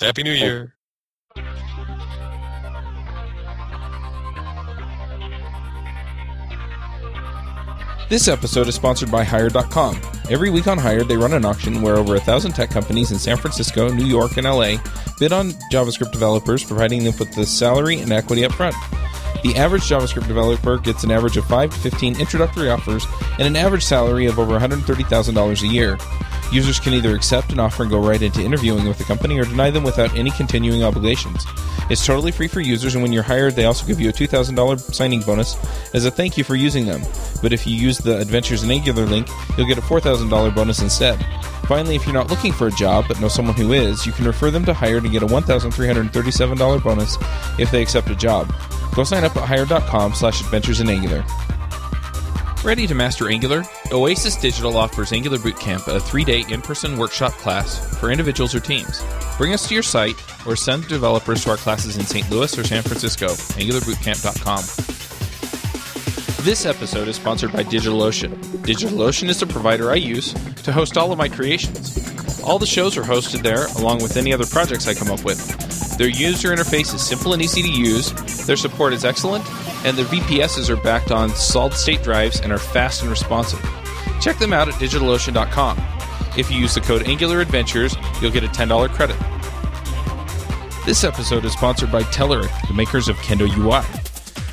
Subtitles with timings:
[0.00, 0.34] Happy New oh.
[0.34, 0.72] Year.
[8.08, 10.00] This episode is sponsored by Hired.com.
[10.30, 13.18] Every week on Hired, they run an auction where over a thousand tech companies in
[13.18, 14.76] San Francisco, New York, and LA
[15.18, 18.76] bid on JavaScript developers, providing them with the salary and equity up front.
[19.42, 23.06] The average JavaScript developer gets an average of 5 to 15 introductory offers
[23.38, 25.98] and an average salary of over $130,000 a year.
[26.52, 29.44] Users can either accept an offer and go right into interviewing with the company or
[29.44, 31.44] deny them without any continuing obligations.
[31.88, 34.94] It's totally free for users, and when you're hired, they also give you a $2,000
[34.94, 35.56] signing bonus
[35.94, 37.02] as a thank you for using them.
[37.42, 41.24] But if you use the Adventures in Angular link, you'll get a $4,000 bonus instead.
[41.66, 44.24] Finally, if you're not looking for a job but know someone who is, you can
[44.24, 47.16] refer them to Hired and get a $1,337 bonus
[47.58, 48.52] if they accept a job.
[48.94, 51.24] Go sign up at hired.com slash adventures in Angular.
[52.64, 53.62] Ready to master Angular?
[53.92, 58.60] Oasis Digital offers Angular Bootcamp, a three day in person workshop class for individuals or
[58.60, 59.04] teams.
[59.38, 62.28] Bring us to your site or send developers to our classes in St.
[62.30, 63.28] Louis or San Francisco.
[63.28, 65.05] AngularBootcamp.com.
[66.46, 68.32] This episode is sponsored by DigitalOcean.
[68.62, 71.98] DigitalOcean is the provider I use to host all of my creations.
[72.44, 75.98] All the shows are hosted there, along with any other projects I come up with.
[75.98, 78.12] Their user interface is simple and easy to use,
[78.46, 79.44] their support is excellent,
[79.84, 83.60] and their VPSs are backed on solid state drives and are fast and responsive.
[84.20, 85.82] Check them out at digitalocean.com.
[86.38, 89.16] If you use the code Angular Adventures, you'll get a $10 credit.
[90.86, 94.05] This episode is sponsored by Telerik, the makers of Kendo UI.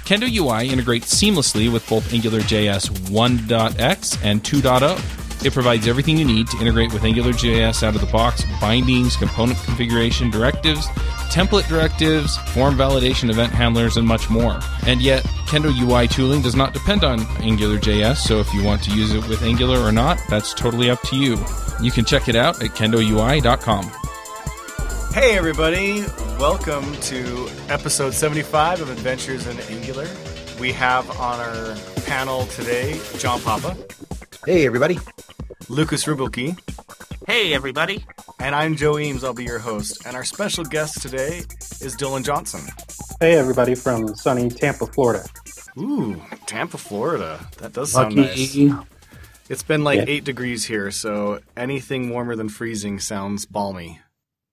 [0.06, 5.46] Kendo UI integrates seamlessly with both AngularJS 1.x and 2.0.
[5.46, 9.60] It provides everything you need to integrate with AngularJS out of the box bindings, component
[9.64, 10.88] configuration, directives,
[11.34, 14.60] template directives, form validation, event handlers, and much more.
[14.86, 18.92] And yet, Kendo UI tooling does not depend on AngularJS, so if you want to
[18.92, 21.38] use it with Angular or not, that's totally up to you.
[21.82, 23.92] You can check it out at kendoui.com.
[25.14, 26.06] Hey, everybody.
[26.44, 30.10] Welcome to episode 75 of Adventures in Angular.
[30.60, 31.74] We have on our
[32.06, 33.78] panel today John Papa,
[34.46, 35.00] Hey, everybody.
[35.70, 36.60] Lukas Ruebbelke,
[37.28, 38.06] Hey, everybody.
[38.42, 39.24] and I'm Joe Eames.
[39.24, 40.06] I'll be your host.
[40.06, 41.44] And our special guest today
[41.80, 42.60] is Dylan Johnson.
[43.22, 45.24] Hey, everybody from sunny Tampa, Florida.
[45.80, 47.40] Ooh, Tampa, Florida.
[47.60, 48.58] That does sound nice.
[49.48, 50.06] It's been like Yeah.
[50.10, 54.02] eight degrees here, so anything warmer than freezing sounds balmy.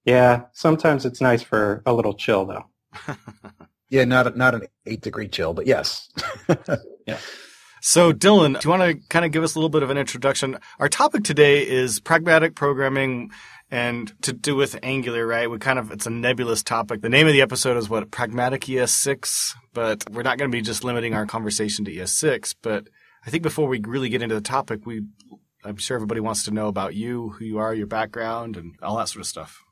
[0.05, 2.65] Yeah, sometimes it's nice for a little chill, though.
[3.91, 6.09] Yeah, not a, not an eight degree chill, but yes.
[7.07, 7.19] yeah.
[7.83, 9.99] So, Dylan, do you want to kind of give us a little bit of an
[9.99, 10.59] introduction?
[10.79, 13.31] Our topic today is pragmatic programming
[13.71, 15.51] and to do with Angular, right?
[15.51, 17.01] We kind of, it's a nebulous topic.
[17.01, 18.11] The name of the episode is what?
[18.13, 22.55] Pragmatic ES6, but we're not going to be just limiting our conversation to ES6.
[22.63, 22.89] But
[23.27, 25.03] I think before we really get into the topic, we,
[25.65, 28.99] I'm sure everybody wants to know about you, who you are, your background, and all
[28.99, 29.65] that sort of stuff.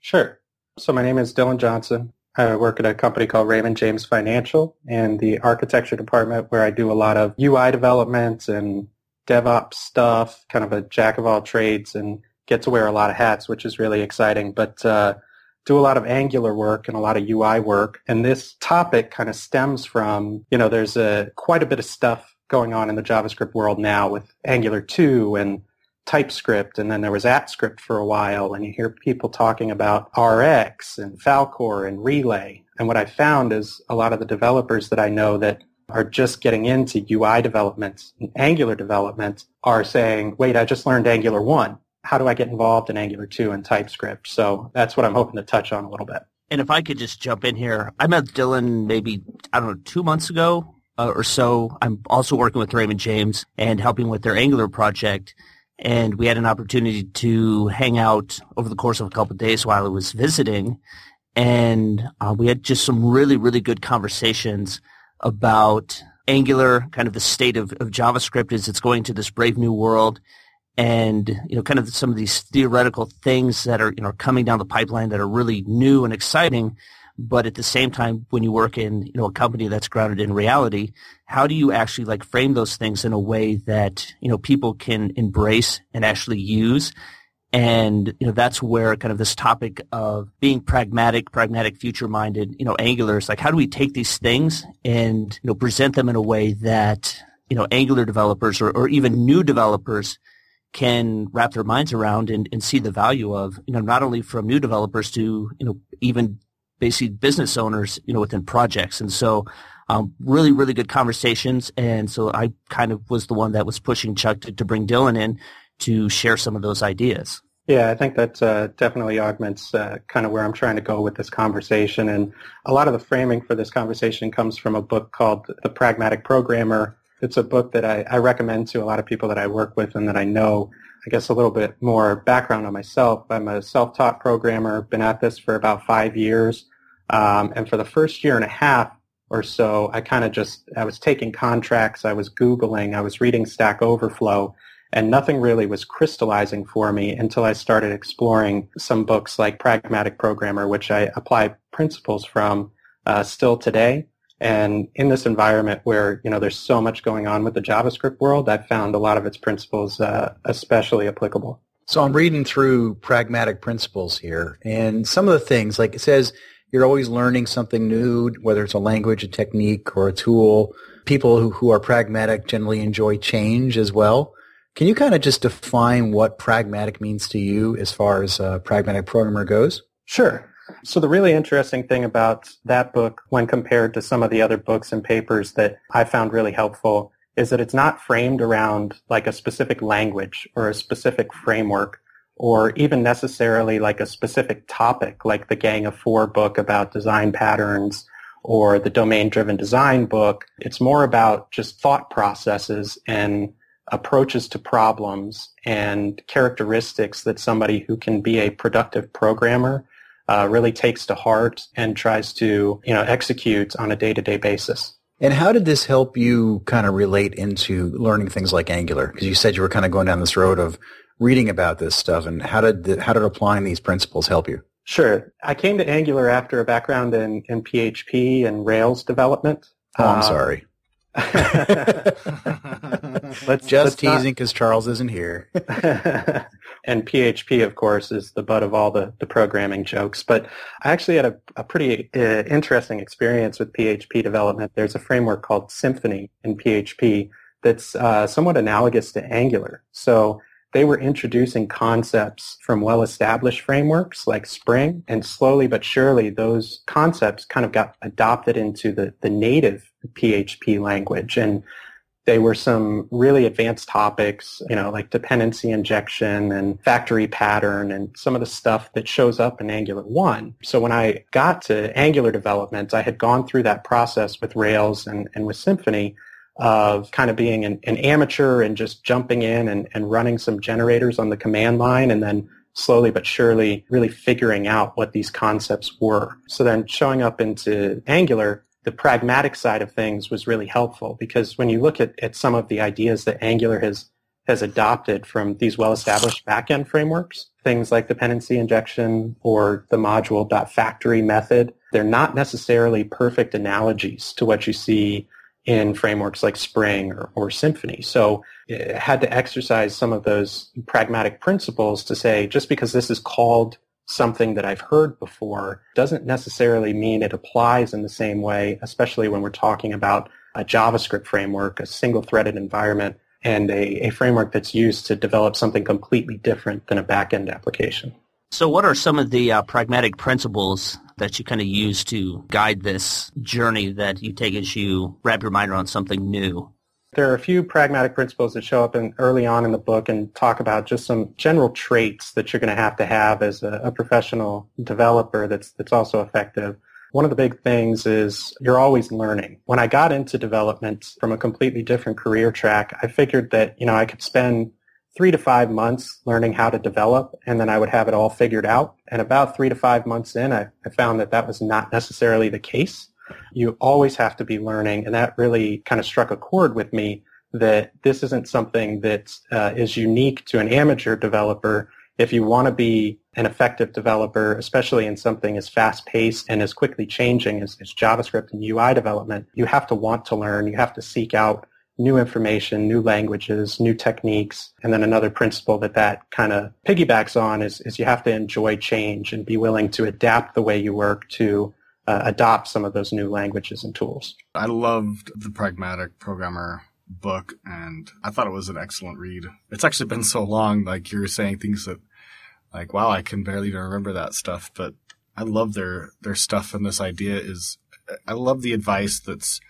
[0.00, 0.40] Sure.
[0.78, 2.12] So my name is Dylan Johnson.
[2.36, 6.70] I work at a company called Raymond James Financial in the architecture department where I
[6.70, 8.88] do a lot of UI development and
[9.26, 13.10] DevOps stuff, kind of a jack of all trades and get to wear a lot
[13.10, 14.52] of hats, which is really exciting.
[14.52, 15.14] But uh,
[15.66, 18.00] do a lot of Angular work and a lot of UI work.
[18.08, 21.84] And this topic kind of stems from, you know, there's a quite a bit of
[21.84, 25.62] stuff going on in the JavaScript world now with Angular 2 and
[26.06, 30.10] TypeScript, and then there was AtScript for a while, and you hear people talking about
[30.16, 32.64] RX and Falcor and Relay.
[32.78, 36.04] And what I found is a lot of the developers that I know that are
[36.04, 41.42] just getting into UI development and Angular development are saying, wait, I just learned Angular
[41.42, 41.78] 1.
[42.04, 44.28] How do I get involved in Angular 2 and TypeScript?
[44.28, 46.22] So that's what I'm hoping to touch on a little bit.
[46.50, 49.22] And if I could just jump in here, I met Dylan maybe,
[49.52, 51.76] I don't know, two months ago uh, or so.
[51.80, 55.34] I'm also working with Raymond James and helping with their Angular project.
[55.80, 59.38] And we had an opportunity to hang out over the course of a couple of
[59.38, 60.78] days while I was visiting.
[61.34, 64.80] And uh, we had just some really, really good conversations
[65.20, 69.56] about Angular, kind of the state of, of JavaScript as it's going to this brave
[69.56, 70.20] new world
[70.76, 74.44] and you know kind of some of these theoretical things that are you know coming
[74.44, 76.76] down the pipeline that are really new and exciting
[77.28, 80.20] but at the same time when you work in you know a company that's grounded
[80.20, 80.92] in reality
[81.30, 84.74] how do you actually like frame those things in a way that you know people
[84.74, 86.92] can embrace and actually use?
[87.52, 92.56] And you know that's where kind of this topic of being pragmatic pragmatic future minded
[92.58, 95.94] you know angular is like how do we take these things and you know present
[95.96, 100.18] them in a way that you know angular developers or, or even new developers
[100.72, 104.22] can wrap their minds around and, and see the value of, you know, not only
[104.22, 106.38] from new developers to, you know, even
[106.80, 109.00] basically business owners, you know, within projects.
[109.00, 109.44] And so,
[109.88, 111.72] um, really, really good conversations.
[111.76, 114.86] And so I kind of was the one that was pushing Chuck to, to bring
[114.86, 115.38] Dylan in
[115.80, 117.42] to share some of those ideas.
[117.66, 121.00] Yeah, I think that uh, definitely augments uh, kind of where I'm trying to go
[121.00, 122.08] with this conversation.
[122.08, 122.32] And
[122.66, 126.24] a lot of the framing for this conversation comes from a book called The Pragmatic
[126.24, 126.96] Programmer.
[127.20, 129.76] It's a book that I, I recommend to a lot of people that I work
[129.76, 130.70] with and that I know.
[131.06, 133.24] I guess a little bit more background on myself.
[133.30, 136.66] I'm a self-taught programmer, been at this for about five years.
[137.10, 138.90] Um, and for the first year and a half
[139.28, 143.20] or so, I kind of just, I was taking contracts, I was Googling, I was
[143.20, 144.54] reading Stack Overflow,
[144.92, 150.18] and nothing really was crystallizing for me until I started exploring some books like Pragmatic
[150.18, 152.72] Programmer, which I apply principles from
[153.06, 154.06] uh, still today.
[154.40, 158.18] And in this environment where you know there's so much going on with the JavaScript
[158.20, 161.60] world, I've found a lot of its principles uh, especially applicable.
[161.86, 166.32] So I'm reading through pragmatic principles here, and some of the things like it says
[166.72, 170.74] you're always learning something new, whether it's a language, a technique, or a tool.
[171.04, 174.34] People who, who are pragmatic generally enjoy change as well.
[174.76, 178.60] Can you kind of just define what pragmatic means to you as far as a
[178.64, 179.82] pragmatic programmer goes?
[180.04, 180.46] Sure.
[180.84, 184.56] So the really interesting thing about that book when compared to some of the other
[184.56, 189.26] books and papers that I found really helpful is that it's not framed around like
[189.26, 192.00] a specific language or a specific framework
[192.42, 197.32] or even necessarily like a specific topic like the Gang of Four book about design
[197.32, 198.06] patterns
[198.42, 200.46] or the domain-driven design book.
[200.58, 203.52] It's more about just thought processes and
[203.92, 209.84] approaches to problems and characteristics that somebody who can be a productive programmer
[210.30, 214.94] uh, really takes to heart and tries to you know execute on a day-to-day basis.
[215.22, 219.08] And how did this help you kind of relate into learning things like Angular?
[219.08, 220.78] Because you said you were kind of going down this road of
[221.20, 224.62] reading about this stuff, and how did the, how did applying these principles help you?
[224.84, 225.32] Sure.
[225.44, 229.68] I came to Angular after a background in, in PHP and Rails development.
[229.98, 230.64] Oh, I'm uh, sorry.
[233.46, 235.48] let's just let's teasing because Charles isn't here.
[236.84, 240.22] and PHP, of course, is the butt of all the, the programming jokes.
[240.22, 240.46] But
[240.82, 244.72] I actually had a, a pretty uh, interesting experience with PHP development.
[244.74, 247.30] There's a framework called Symfony in PHP
[247.62, 249.82] that's uh, somewhat analogous to Angular.
[249.92, 250.40] So
[250.72, 257.44] they were introducing concepts from well-established frameworks like Spring, and slowly but surely those concepts
[257.44, 261.36] kind of got adopted into the, the native PHP language.
[261.36, 261.62] And
[262.26, 268.14] they were some really advanced topics, you know, like dependency injection and factory pattern and
[268.16, 270.54] some of the stuff that shows up in Angular 1.
[270.62, 275.06] So when I got to Angular development, I had gone through that process with Rails
[275.06, 276.14] and, and with Symfony
[276.60, 280.60] of kind of being an, an amateur and just jumping in and, and running some
[280.60, 285.30] generators on the command line and then slowly but surely really figuring out what these
[285.30, 286.36] concepts were.
[286.48, 291.56] So then showing up into Angular, the pragmatic side of things was really helpful because
[291.56, 294.10] when you look at, at some of the ideas that Angular has
[294.46, 301.72] has adopted from these well-established backend frameworks, things like dependency injection or the module.factory method,
[301.92, 305.28] they're not necessarily perfect analogies to what you see
[305.70, 308.04] in frameworks like Spring or, or Symfony.
[308.04, 313.08] So it had to exercise some of those pragmatic principles to say, just because this
[313.08, 318.42] is called something that I've heard before doesn't necessarily mean it applies in the same
[318.42, 324.10] way, especially when we're talking about a JavaScript framework, a single-threaded environment, and a, a
[324.10, 328.12] framework that's used to develop something completely different than a back-end application.
[328.52, 332.44] So what are some of the uh, pragmatic principles that you kind of use to
[332.48, 336.70] guide this journey that you take as you wrap your mind around something new?
[337.14, 340.08] There are a few pragmatic principles that show up in, early on in the book
[340.08, 343.62] and talk about just some general traits that you're going to have to have as
[343.62, 346.76] a, a professional developer that's, that's also effective.
[347.12, 349.58] One of the big things is you're always learning.
[349.64, 353.86] When I got into development from a completely different career track, I figured that, you
[353.86, 354.72] know, I could spend
[355.16, 358.30] three to five months learning how to develop, and then I would have it all
[358.30, 358.94] figured out.
[359.08, 362.48] And about three to five months in, I, I found that that was not necessarily
[362.48, 363.08] the case.
[363.52, 366.92] You always have to be learning, and that really kind of struck a chord with
[366.92, 371.90] me that this isn't something that uh, is unique to an amateur developer.
[372.18, 376.72] If you want to be an effective developer, especially in something as fast-paced and as
[376.72, 380.66] quickly changing as, as JavaScript and UI development, you have to want to learn.
[380.66, 381.66] You have to seek out
[382.00, 384.72] new information, new languages, new techniques.
[384.82, 388.30] And then another principle that that kind of piggybacks on is, is you have to
[388.30, 391.74] enjoy change and be willing to adapt the way you work to
[392.06, 394.34] uh, adopt some of those new languages and tools.
[394.54, 399.44] I loved the Pragmatic Programmer book and I thought it was an excellent read.
[399.70, 402.00] It's actually been so long, like you're saying things that
[402.72, 404.94] like, wow, I can barely even remember that stuff, but
[405.36, 407.78] I love their, their stuff and this idea is,
[408.26, 409.60] I love the advice that's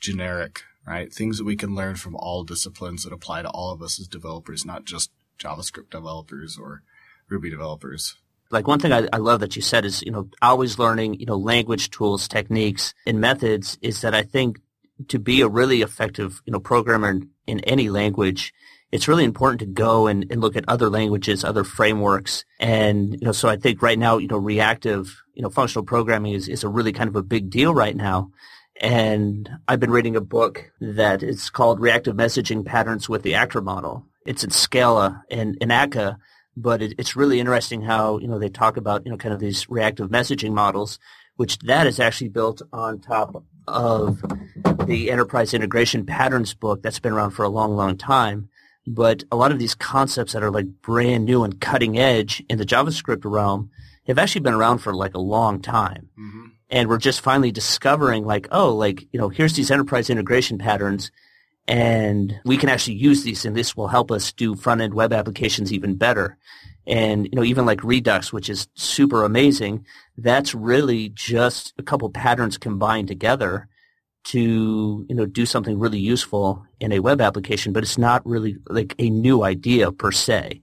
[0.00, 1.12] generic right?
[1.12, 4.08] Things that we can learn from all disciplines that apply to all of us as
[4.08, 6.82] developers, not just JavaScript developers or
[7.28, 8.16] Ruby developers?
[8.50, 11.26] Like one thing I, I, love that you said is, you know, always learning, you
[11.26, 14.60] know, language tools, techniques, and methods is that I think
[15.08, 18.54] to be a really effective, you know, programmer in, in any language,
[18.90, 22.46] it's really important to go and, and look at other languages, other frameworks.
[22.58, 26.32] And, you know, so I think right now, you know, reactive, you know, functional programming
[26.32, 28.30] is, is a really kind of a big deal right now.
[28.80, 33.60] And I've been reading a book that is called Reactive Messaging Patterns with the Actor
[33.60, 34.06] Model.
[34.24, 36.18] It's in Scala and in akka,
[36.56, 39.40] but it, it's really interesting how, you know, they talk about, you know, kind of
[39.40, 40.98] these reactive messaging models,
[41.36, 44.22] which that is actually built on top of
[44.86, 48.48] the enterprise integration patterns book that's been around for a long, long time.
[48.86, 52.58] But a lot of these concepts that are like brand new and cutting edge in
[52.58, 53.70] the JavaScript realm
[54.06, 56.08] have actually been around for like a long time.
[56.18, 56.46] Mm-hmm.
[56.70, 61.10] And we're just finally discovering like, oh, like, you know, here's these enterprise integration patterns
[61.68, 65.12] and we can actually use these and this will help us do front end web
[65.12, 66.38] applications even better.
[66.86, 69.84] And, you know, even like Redux, which is super amazing,
[70.16, 73.68] that's really just a couple patterns combined together
[74.24, 78.56] to, you know, do something really useful in a web application, but it's not really
[78.68, 80.62] like a new idea per se.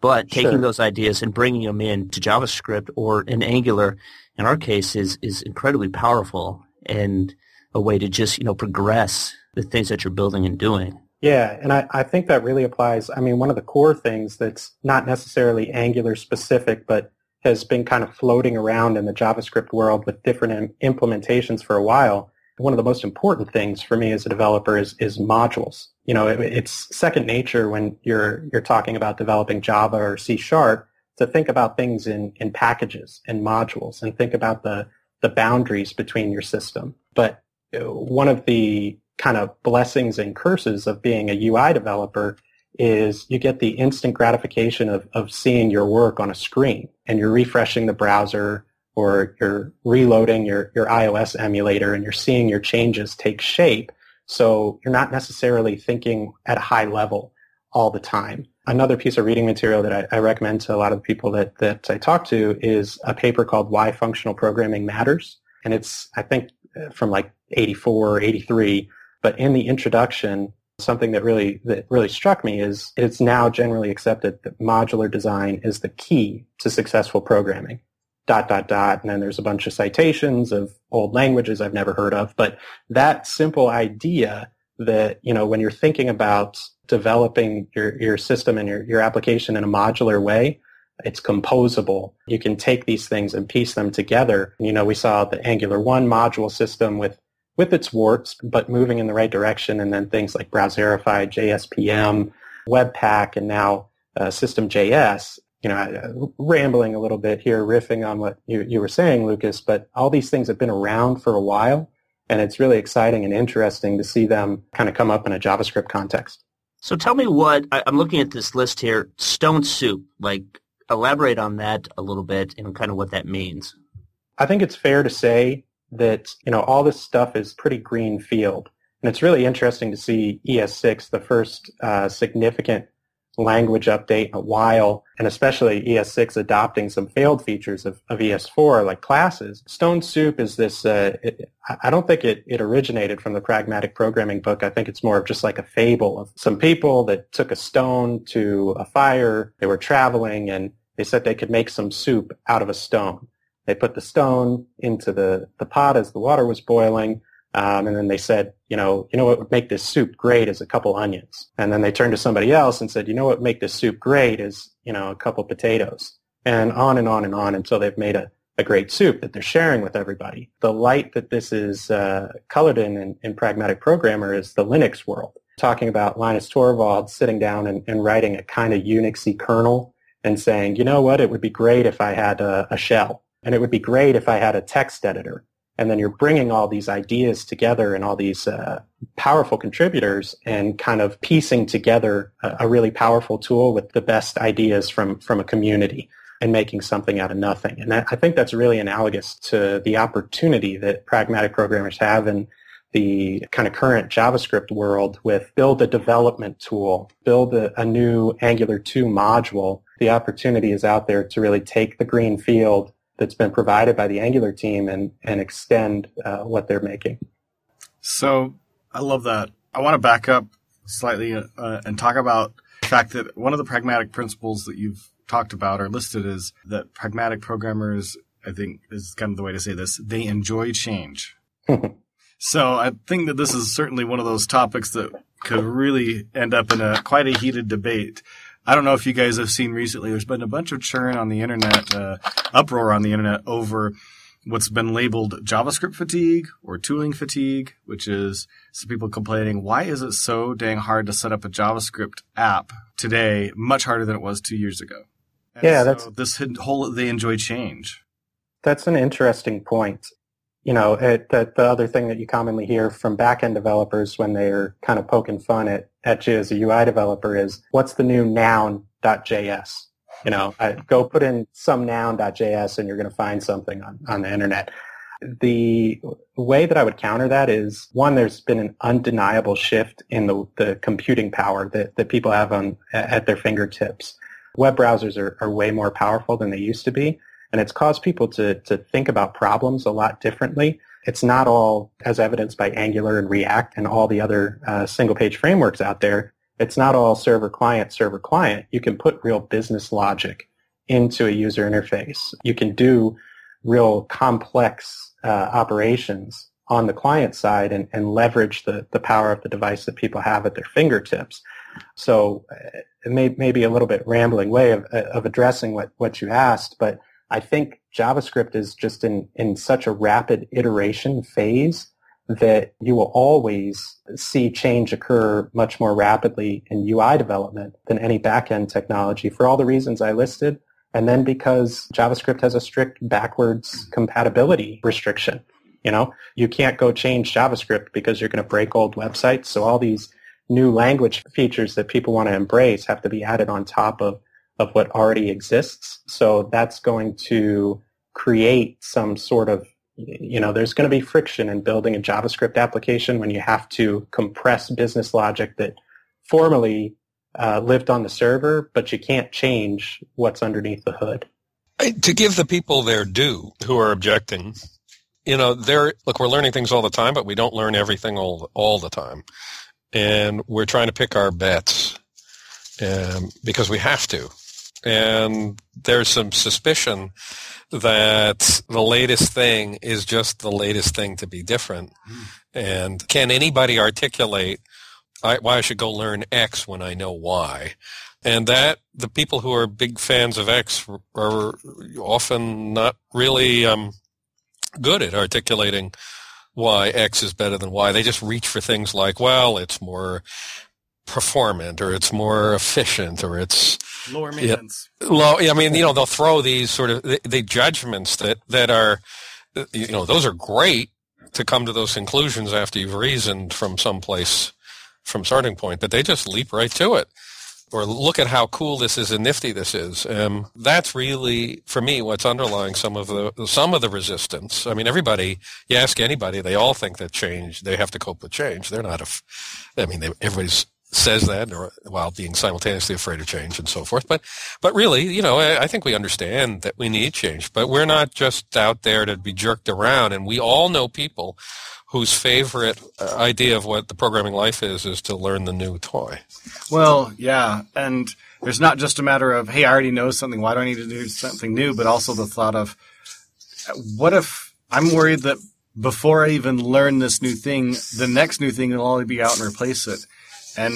[0.00, 0.60] But taking sure.
[0.60, 3.98] those ideas and bringing them in to JavaScript or in Angular,
[4.36, 7.34] in our case, is, is incredibly powerful and
[7.74, 10.98] a way to just, you know, progress the things that you're building and doing.
[11.20, 13.10] Yeah, and I, I think that really applies.
[13.10, 17.84] I mean, one of the core things that's not necessarily Angular specific, but has been
[17.84, 22.30] kind of floating around in the JavaScript world with different implementations for a while.
[22.60, 25.86] One of the most important things for me as a developer is, is modules.
[26.04, 30.36] You know, it, it's second nature when you're, you're talking about developing Java or C
[30.36, 30.86] Sharp
[31.16, 34.86] to think about things in, in packages and modules and think about the,
[35.22, 36.94] the boundaries between your system.
[37.14, 37.42] But
[37.74, 42.36] uh, one of the kind of blessings and curses of being a UI developer
[42.78, 47.18] is you get the instant gratification of, of seeing your work on a screen and
[47.18, 48.64] you're refreshing the browser
[48.94, 53.92] or you're reloading your, your iOS emulator and you're seeing your changes take shape.
[54.26, 57.32] So you're not necessarily thinking at a high level
[57.72, 58.46] all the time.
[58.66, 61.30] Another piece of reading material that I, I recommend to a lot of the people
[61.32, 65.38] that, that I talk to is a paper called Why Functional Programming Matters.
[65.64, 68.88] And it's, I think, uh, from like 84 or 83
[69.22, 73.90] but in the introduction, something that really that really struck me is it's now generally
[73.90, 77.80] accepted that modular design is the key to successful programming.
[78.30, 81.94] Dot dot dot, and then there's a bunch of citations of old languages I've never
[81.94, 82.32] heard of.
[82.36, 82.58] But
[82.88, 88.68] that simple idea that you know when you're thinking about developing your your system and
[88.68, 90.60] your your application in a modular way,
[91.04, 92.12] it's composable.
[92.28, 94.54] You can take these things and piece them together.
[94.60, 97.18] You know, we saw the Angular 1 module system with
[97.56, 99.80] with its warts, but moving in the right direction.
[99.80, 102.30] And then things like Browserify, JSPM,
[102.68, 105.40] Webpack, and now uh, System.js.
[105.62, 109.26] You know, uh, rambling a little bit here, riffing on what you, you were saying,
[109.26, 111.90] Lukas, but all these things have been around for a while.
[112.30, 115.38] And it's really exciting and interesting to see them kind of come up in a
[115.38, 116.44] JavaScript context.
[116.80, 121.38] So tell me what, I, I'm looking at this list here, Stone Soup, like elaborate
[121.38, 123.74] on that a little bit and kind of what that means.
[124.38, 128.18] I think it's fair to say that, you know, all this stuff is pretty green
[128.18, 128.70] field.
[129.02, 132.86] And it's really interesting to see ES6, the first uh, significant
[133.42, 138.84] language update in a while, and especially ES6 adopting some failed features of, of ES4
[138.84, 139.62] like classes.
[139.66, 141.50] Stone Soup is this, uh, it,
[141.82, 144.62] I don't think it, it originated from the pragmatic programming book.
[144.62, 147.56] I think it's more of just like a fable of some people that took a
[147.56, 149.52] stone to a fire.
[149.58, 153.28] They were traveling and they said they could make some soup out of a stone.
[153.66, 157.20] They put the stone into the, the pot as the water was boiling.
[157.54, 160.48] Um, and then they said, you know, you know what would make this soup great
[160.48, 161.48] is a couple onions.
[161.58, 163.74] And then they turned to somebody else and said, you know what would make this
[163.74, 166.16] soup great is, you know, a couple potatoes.
[166.44, 169.42] And on and on and on until they've made a, a great soup that they're
[169.42, 170.50] sharing with everybody.
[170.60, 175.06] The light that this is uh, colored in, in, in Pragmatic Programmer is the Linux
[175.06, 175.32] world.
[175.58, 180.38] Talking about Linus Torvald sitting down and, and writing a kind of Unixy kernel and
[180.38, 183.54] saying, you know what, it would be great if I had a, a shell and
[183.54, 185.44] it would be great if I had a text editor.
[185.80, 188.82] And then you're bringing all these ideas together and all these uh,
[189.16, 194.36] powerful contributors and kind of piecing together a, a really powerful tool with the best
[194.36, 196.10] ideas from, from a community
[196.42, 197.80] and making something out of nothing.
[197.80, 202.46] And that, I think that's really analogous to the opportunity that pragmatic programmers have in
[202.92, 208.36] the kind of current JavaScript world with build a development tool, build a, a new
[208.42, 209.80] Angular 2 module.
[209.98, 214.08] The opportunity is out there to really take the green field that's been provided by
[214.08, 217.18] the Angular team and, and extend uh, what they're making.
[218.00, 218.56] So
[218.92, 219.50] I love that.
[219.74, 220.46] I want to back up
[220.86, 225.10] slightly uh, and talk about the fact that one of the pragmatic principles that you've
[225.28, 229.52] talked about or listed is that pragmatic programmers, I think is kind of the way
[229.52, 231.36] to say this, they enjoy change.
[232.38, 236.54] so I think that this is certainly one of those topics that could really end
[236.54, 238.22] up in a quite a heated debate.
[238.66, 241.16] I don't know if you guys have seen recently, there's been a bunch of churn
[241.16, 242.18] on the internet, uh,
[242.52, 243.92] uproar on the internet over
[244.44, 250.02] what's been labeled JavaScript fatigue or tooling fatigue, which is some people complaining, why is
[250.02, 254.22] it so dang hard to set up a JavaScript app today, much harder than it
[254.22, 255.02] was two years ago?
[255.54, 258.02] And yeah, so that's this whole they enjoy change.
[258.62, 260.06] that's an interesting point.
[260.62, 264.76] You know, it, the other thing that you commonly hear from back-end developers when they're
[264.82, 268.26] kind of poking fun at, at you as a UI developer is, what's the new
[268.26, 269.86] noun.js?
[270.24, 273.98] You know, I, go put in some noun.js and you're going to find something on,
[274.06, 274.70] on the internet.
[275.40, 276.00] The
[276.36, 280.46] way that I would counter that is, one, there's been an undeniable shift in the,
[280.58, 284.14] the computing power that, that people have on, at their fingertips.
[284.56, 287.18] Web browsers are, are way more powerful than they used to be
[287.52, 290.78] and it's caused people to, to think about problems a lot differently.
[291.06, 295.38] It's not all, as evidenced by Angular and React and all the other uh, single-page
[295.38, 298.66] frameworks out there, it's not all server-client, server-client.
[298.70, 300.48] You can put real business logic
[300.88, 302.34] into a user interface.
[302.44, 303.16] You can do
[303.64, 309.42] real complex uh, operations on the client side and, and leverage the, the power of
[309.42, 311.42] the device that people have at their fingertips.
[311.94, 315.90] So uh, it may, may be a little bit rambling way of, of addressing what,
[315.96, 321.22] what you asked, but I think JavaScript is just in, in such a rapid iteration
[321.22, 321.88] phase
[322.28, 328.18] that you will always see change occur much more rapidly in UI development than any
[328.18, 330.60] backend technology for all the reasons I listed.
[330.94, 335.40] And then because JavaScript has a strict backwards compatibility restriction.
[335.84, 339.46] You know, you can't go change JavaScript because you're going to break old websites.
[339.46, 340.12] So all these
[340.48, 344.20] new language features that people want to embrace have to be added on top of
[344.60, 346.00] of what already exists.
[346.06, 351.48] So that's going to create some sort of, you know, there's going to be friction
[351.48, 355.74] in building a JavaScript application when you have to compress business logic that
[356.28, 356.94] formerly
[357.38, 361.26] uh, lived on the server, but you can't change what's underneath the hood.
[362.02, 364.54] To give the people their due who are objecting,
[365.24, 368.18] you know, they're look, we're learning things all the time, but we don't learn everything
[368.18, 369.24] all all the time,
[369.94, 371.98] and we're trying to pick our bets
[372.82, 374.28] um, because we have to
[374.84, 377.10] and there's some suspicion
[377.70, 381.92] that the latest thing is just the latest thing to be different.
[382.10, 382.24] Mm.
[382.52, 384.60] And can anybody articulate
[385.22, 387.74] why I should go learn X when I know Y?
[388.24, 391.54] And that the people who are big fans of X are
[391.98, 393.92] often not really um,
[394.80, 395.92] good at articulating
[396.54, 397.92] why X is better than Y.
[397.92, 400.22] They just reach for things like, well, it's more
[401.06, 403.78] performant or it's more efficient or it's
[404.12, 404.88] lower maintenance.
[405.00, 405.36] Yeah, low.
[405.38, 409.00] I mean, you know, they'll throw these sort of the, the judgments that that are,
[409.72, 410.90] you know, those are great
[411.32, 414.52] to come to those conclusions after you've reasoned from some place
[415.02, 417.08] from starting point, but they just leap right to it.
[417.72, 420.04] Or look at how cool this is and nifty this is.
[420.04, 424.66] Um, that's really, for me, what's underlying some of the some of the resistance.
[424.66, 428.24] I mean, everybody, you ask anybody, they all think that change, they have to cope
[428.24, 428.70] with change.
[428.70, 429.00] They're not.
[429.00, 433.68] A, I mean, they, everybody's says that or while being simultaneously afraid of change and
[433.68, 434.08] so forth.
[434.08, 434.22] But,
[434.60, 437.86] but really, you know, I, I, think we understand that we need change, but we're
[437.86, 440.12] not just out there to be jerked around.
[440.12, 441.38] And we all know people
[441.90, 445.78] whose favorite uh, idea of what the programming life is is to learn the new
[445.78, 446.20] toy.
[446.70, 447.62] Well, yeah.
[447.74, 448.08] And
[448.42, 450.40] there's not just a matter of, hey, I already know something.
[450.40, 451.74] Why do I need to do something new?
[451.74, 452.76] But also the thought of,
[453.96, 455.38] what if I'm worried that
[455.78, 459.38] before I even learn this new thing, the next new thing will already be out
[459.38, 460.06] and replace it.
[460.56, 460.74] And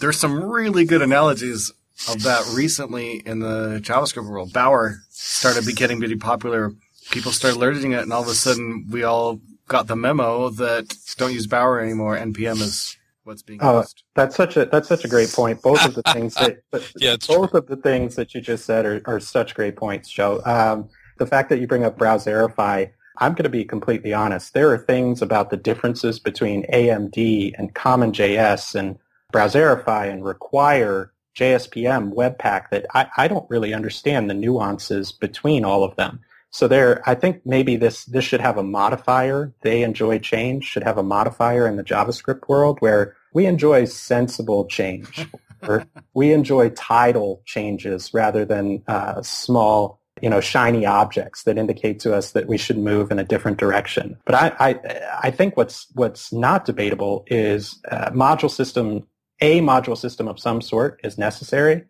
[0.00, 1.72] there's some really good analogies
[2.08, 4.52] of that recently in the JavaScript world.
[4.52, 6.72] Bower started getting pretty popular.
[7.10, 10.94] People started learning it, and all of a sudden, we all got the memo that
[11.16, 12.16] don't use Bower anymore.
[12.16, 14.02] NPM is what's being oh, used.
[14.14, 15.62] That's such a that's such a great point.
[15.62, 16.62] Both of the things that
[16.96, 17.58] yeah, both true.
[17.58, 20.42] of the things that you just said are, are such great points, Joe.
[20.44, 24.54] Um, the fact that you bring up Browserify, I'm going to be completely honest.
[24.54, 28.98] There are things about the differences between AMD and CommonJS and
[29.34, 35.82] Browserify and require JSPM Webpack that I, I don't really understand the nuances between all
[35.82, 36.20] of them.
[36.50, 39.52] So there, I think maybe this, this should have a modifier.
[39.62, 44.66] They enjoy change should have a modifier in the JavaScript world where we enjoy sensible
[44.66, 45.28] change
[45.66, 51.98] or we enjoy tidal changes rather than uh, small, you know, shiny objects that indicate
[52.00, 54.16] to us that we should move in a different direction.
[54.24, 59.08] But I, I, I think what's, what's not debatable is uh, module system
[59.44, 61.84] a module system of some sort is necessary.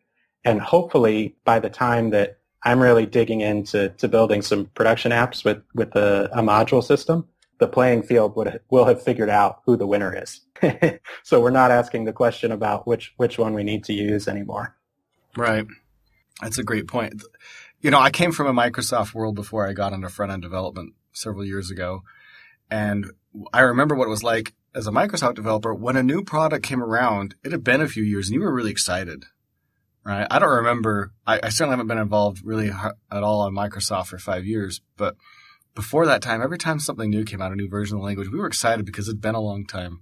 [0.45, 5.45] And hopefully by the time that I'm really digging into to building some production apps
[5.45, 9.77] with, with a, a module system, the playing field would will have figured out who
[9.77, 10.41] the winner is.
[11.23, 14.77] so we're not asking the question about which which one we need to use anymore.
[15.37, 15.65] Right.
[16.43, 17.23] That's a great point.
[17.81, 20.95] You know, I came from a Microsoft world before I got into front end development
[21.13, 22.03] several years ago.
[22.69, 23.13] And
[23.53, 26.83] I remember what it was like as a Microsoft developer when a new product came
[26.83, 27.35] around.
[27.45, 29.25] It had been a few years and you were really excited,
[30.05, 30.27] right?
[30.31, 31.13] I don't remember.
[31.27, 35.17] I, I certainly haven't been involved really at all on Microsoft for five years, but
[35.75, 38.29] before that time, every time something new came out, a new version of the language,
[38.29, 40.01] we were excited because it'd been a long time.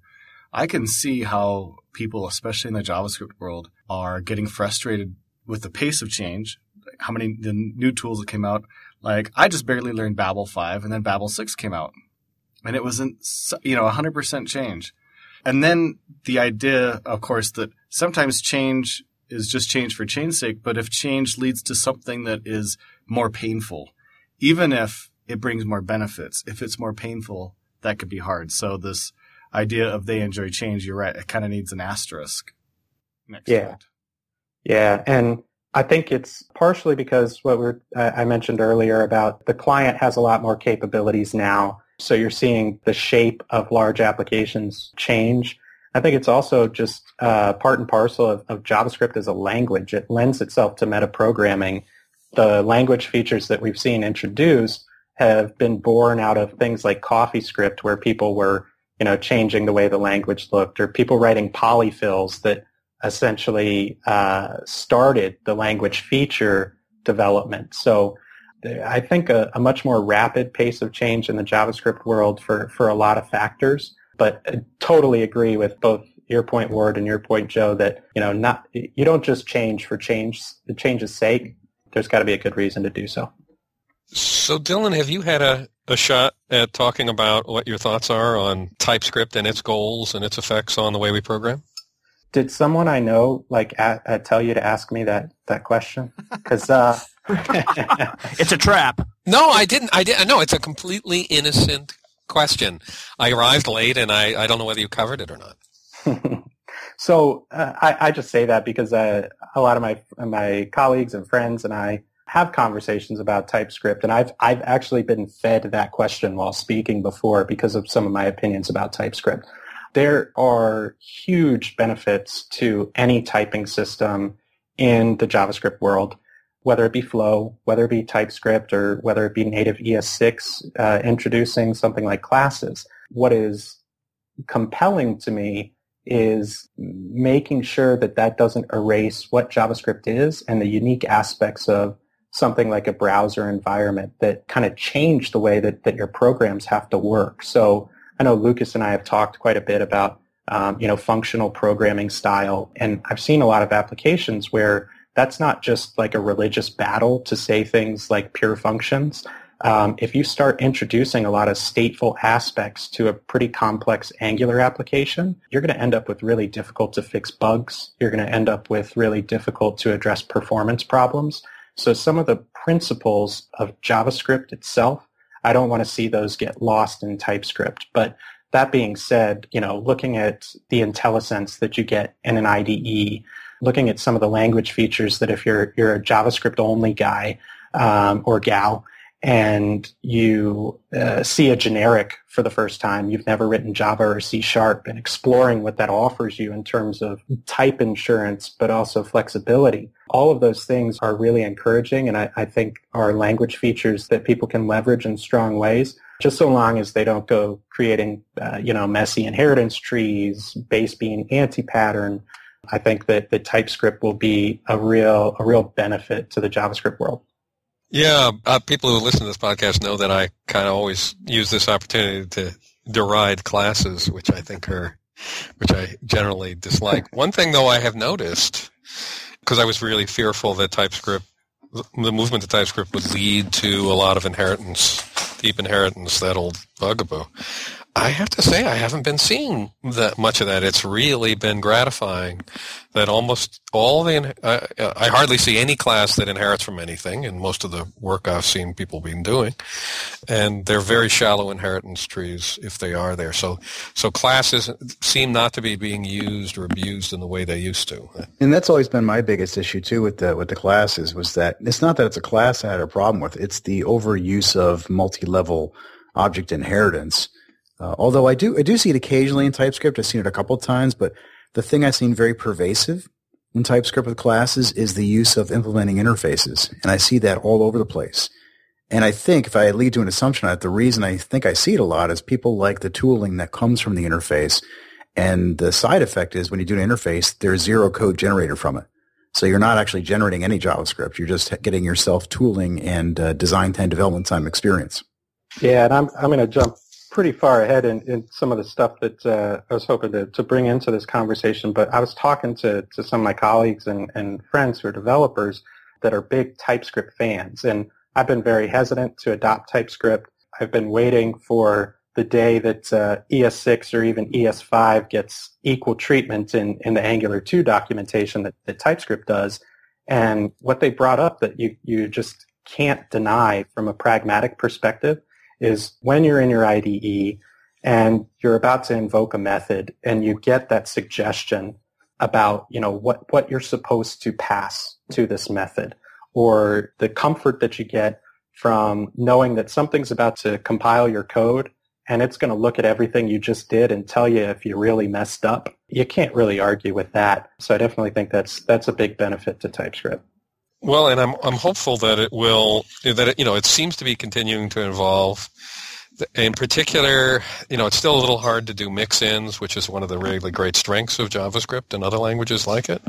[0.53, 5.71] I can see how people, especially in the JavaScript world, are getting frustrated with the
[5.71, 6.59] pace of change.
[6.99, 8.65] How many the new tools that came out?
[9.01, 11.95] Like I just barely learned Babel five, and then Babel six came out,
[12.65, 13.25] and it wasn't
[13.63, 14.95] you know hundred percent change.
[15.45, 20.63] And then the idea, of course, that sometimes change is just change for change's sake,
[20.63, 22.77] but if change leads to something that is
[23.09, 23.91] more painful,
[24.39, 26.45] even if it brings more benefits.
[26.47, 28.53] If it's more painful, that could be hard.
[28.53, 29.13] So this
[29.55, 31.15] idea of they enjoy change, you're right.
[31.15, 32.53] It kind of needs an asterisk.
[33.29, 33.77] Next yeah.
[34.65, 35.03] Yeah.
[35.07, 35.43] And
[35.75, 40.21] I think it's partially because what we're, I mentioned earlier about the client has a
[40.21, 41.82] lot more capabilities now.
[41.99, 45.59] So you're seeing the shape of large applications change.
[45.95, 49.95] I think it's also just uh, part and parcel of, of JavaScript as a language.
[49.95, 51.85] It lends itself to metaprogramming.
[52.35, 57.81] The language features that we've seen introduced have been born out of things like CoffeeScript,
[57.81, 58.67] where people were,
[58.99, 62.65] you know, changing the way the language looked, or people writing polyfills that
[63.05, 67.75] essentially uh, started the language feature development.
[67.75, 68.17] So
[68.65, 72.69] I think a, a, much more rapid pace of change in the JavaScript world for,
[72.69, 73.95] for a lot of factors.
[74.19, 78.21] But I totally agree with both your point, Ward, and your point, Joe, that you
[78.21, 81.57] know, not you don't just change for change the change's sake.
[81.93, 83.33] There's got to be a good reason to do so.
[84.07, 88.37] So, Dylan, have you had a, a shot at talking about what your thoughts are
[88.37, 91.63] on TypeScript and its goals and its effects on the way we program?
[92.33, 96.13] Did someone I know like at, at tell you to ask me that that question?
[96.31, 96.99] Because uh...
[97.29, 99.07] it's a trap.
[99.27, 99.91] No, I didn't.
[99.93, 100.27] I didn't.
[100.29, 101.95] No, it's a completely innocent
[102.29, 102.81] question.
[103.19, 105.57] I arrived late, and I, I don't know whether you covered it or not.
[106.97, 111.15] so uh, I, I just say that because uh, a lot of my my colleagues
[111.15, 115.93] and friends and I have conversations about TypeScript, and I've I've actually been fed that
[115.93, 119.47] question while speaking before because of some of my opinions about TypeScript.
[119.93, 124.39] There are huge benefits to any typing system
[124.79, 126.17] in the JavaScript world,
[126.63, 131.01] whether it be Flow, whether it be TypeScript, or whether it be native ES6 uh,
[131.05, 132.87] introducing something like classes.
[133.11, 133.79] What is
[134.47, 140.67] compelling to me is making sure that that doesn't erase what JavaScript is and the
[140.67, 141.97] unique aspects of
[142.33, 146.65] something like a browser environment that kind of change the way that, that your programs
[146.65, 147.43] have to work.
[147.43, 150.97] So I know Lukas and I have talked quite a bit about um, you know
[150.97, 156.15] functional programming style, and I've seen a lot of applications where that's not just like
[156.15, 159.27] a religious battle to say things like pure functions.
[159.63, 164.59] Um, if you start introducing a lot of stateful aspects to a pretty complex Angular
[164.59, 167.93] application, you're going to end up with really difficult to fix bugs.
[168.01, 171.43] You're going to end up with really difficult to address performance problems.
[171.77, 175.07] So some of the principles of JavaScript itself,
[175.45, 177.87] I don't want to see those get lost in TypeScript.
[177.93, 178.17] But
[178.51, 183.23] that being said, you know, looking at the IntelliSense that you get in an IDE,
[183.63, 187.39] looking at some of the language features that if you're you're a JavaScript only guy
[187.73, 188.85] um, or gal,
[189.23, 194.21] and you uh, see a generic for the first time, you've never written Java or
[194.21, 199.03] C Sharp, and exploring what that offers you in terms of type insurance, but also
[199.03, 199.91] flexibility.
[200.11, 204.25] All of those things are really encouraging, and I, I think are language features that
[204.25, 208.59] people can leverage in strong ways just so long as they don't go creating, uh,
[208.63, 212.23] you know, messy inheritance trees, base being anti-pattern.
[212.71, 216.99] I think that the TypeScript will be a real, a real benefit to the JavaScript
[217.01, 217.23] world.
[217.91, 221.51] Yeah, uh, people who listen to this podcast know that I kind of always use
[221.51, 222.57] this opportunity to
[222.91, 224.97] deride classes, which I think are,
[225.59, 227.07] which I generally dislike.
[227.15, 228.71] One thing though I have noticed,
[229.41, 231.27] because I was really fearful that TypeScript,
[231.73, 235.03] the movement to TypeScript would lead to a lot of inheritance,
[235.39, 237.25] deep inheritance, that old bugaboo.
[237.95, 240.63] I have to say I haven't been seeing that much of that.
[240.63, 242.41] It's really been gratifying
[242.95, 247.65] that almost all the I, hardly see any class that inherits from anything in most
[247.65, 249.55] of the work I've seen people been doing,
[250.27, 253.35] and they're very shallow inheritance trees if they are there.
[253.35, 253.59] So
[253.93, 254.71] so classes
[255.03, 258.09] seem not to be being used or abused in the way they used to.
[258.41, 261.57] And that's always been my biggest issue too with the with the classes was that
[261.61, 263.37] it's not that it's a class I had a problem with.
[263.37, 265.75] It's the overuse of multi-level
[266.15, 267.29] object inheritance.
[267.83, 269.99] Uh, although I do I do see it occasionally in TypeScript.
[269.99, 271.13] I've seen it a couple of times, but
[271.55, 273.09] the thing I've seen very pervasive
[273.55, 277.63] in TypeScript with classes is the use of implementing interfaces, and I see that all
[277.63, 278.31] over the place.
[278.89, 281.45] And I think if I lead to an assumption on it, the reason I think
[281.45, 284.63] I see it a lot is people like the tooling that comes from the interface.
[285.17, 288.77] And the side effect is when you do an interface, there's zero code generated from
[288.77, 288.85] it.
[289.35, 291.17] So you're not actually generating any JavaScript.
[291.17, 295.03] You're just getting yourself tooling and uh, design time, development time experience.
[295.61, 296.77] Yeah, and I'm I'm going to jump
[297.13, 300.27] pretty far ahead in, in some of the stuff that uh, I was hoping to,
[300.27, 301.73] to bring into this conversation.
[301.73, 304.93] But I was talking to, to some of my colleagues and, and friends who are
[304.93, 305.63] developers
[306.01, 310.29] that are big TypeScript fans, and I've been very hesitant to adopt TypeScript.
[310.59, 316.55] I've been waiting for the day that uh, ES6 or even ES5 gets equal treatment
[316.55, 319.61] in, in the Angular 2 documentation that, that TypeScript does.
[320.09, 325.21] And what they brought up that you, you just can't deny from a pragmatic perspective
[325.63, 327.39] is when you're in your IDE
[327.85, 331.77] and you're about to invoke a method and you get that suggestion
[332.21, 335.95] about, you know, what, what you're supposed to pass to this method
[336.35, 338.21] or the comfort that you get
[338.53, 341.71] from knowing that something's about to compile your code
[342.09, 344.77] and it's going to look at everything you just did and tell you if you
[344.77, 345.69] really messed up.
[345.89, 347.51] You can't really argue with that.
[347.61, 350.25] So I definitely think that's that's a big benefit to TypeScript.
[350.83, 354.05] Well, and I'm I'm hopeful that it will that it, you know it seems to
[354.05, 355.49] be continuing to evolve.
[356.35, 360.03] In particular, you know, it's still a little hard to do mix-ins, which is one
[360.03, 363.03] of the really great strengths of JavaScript and other languages like it.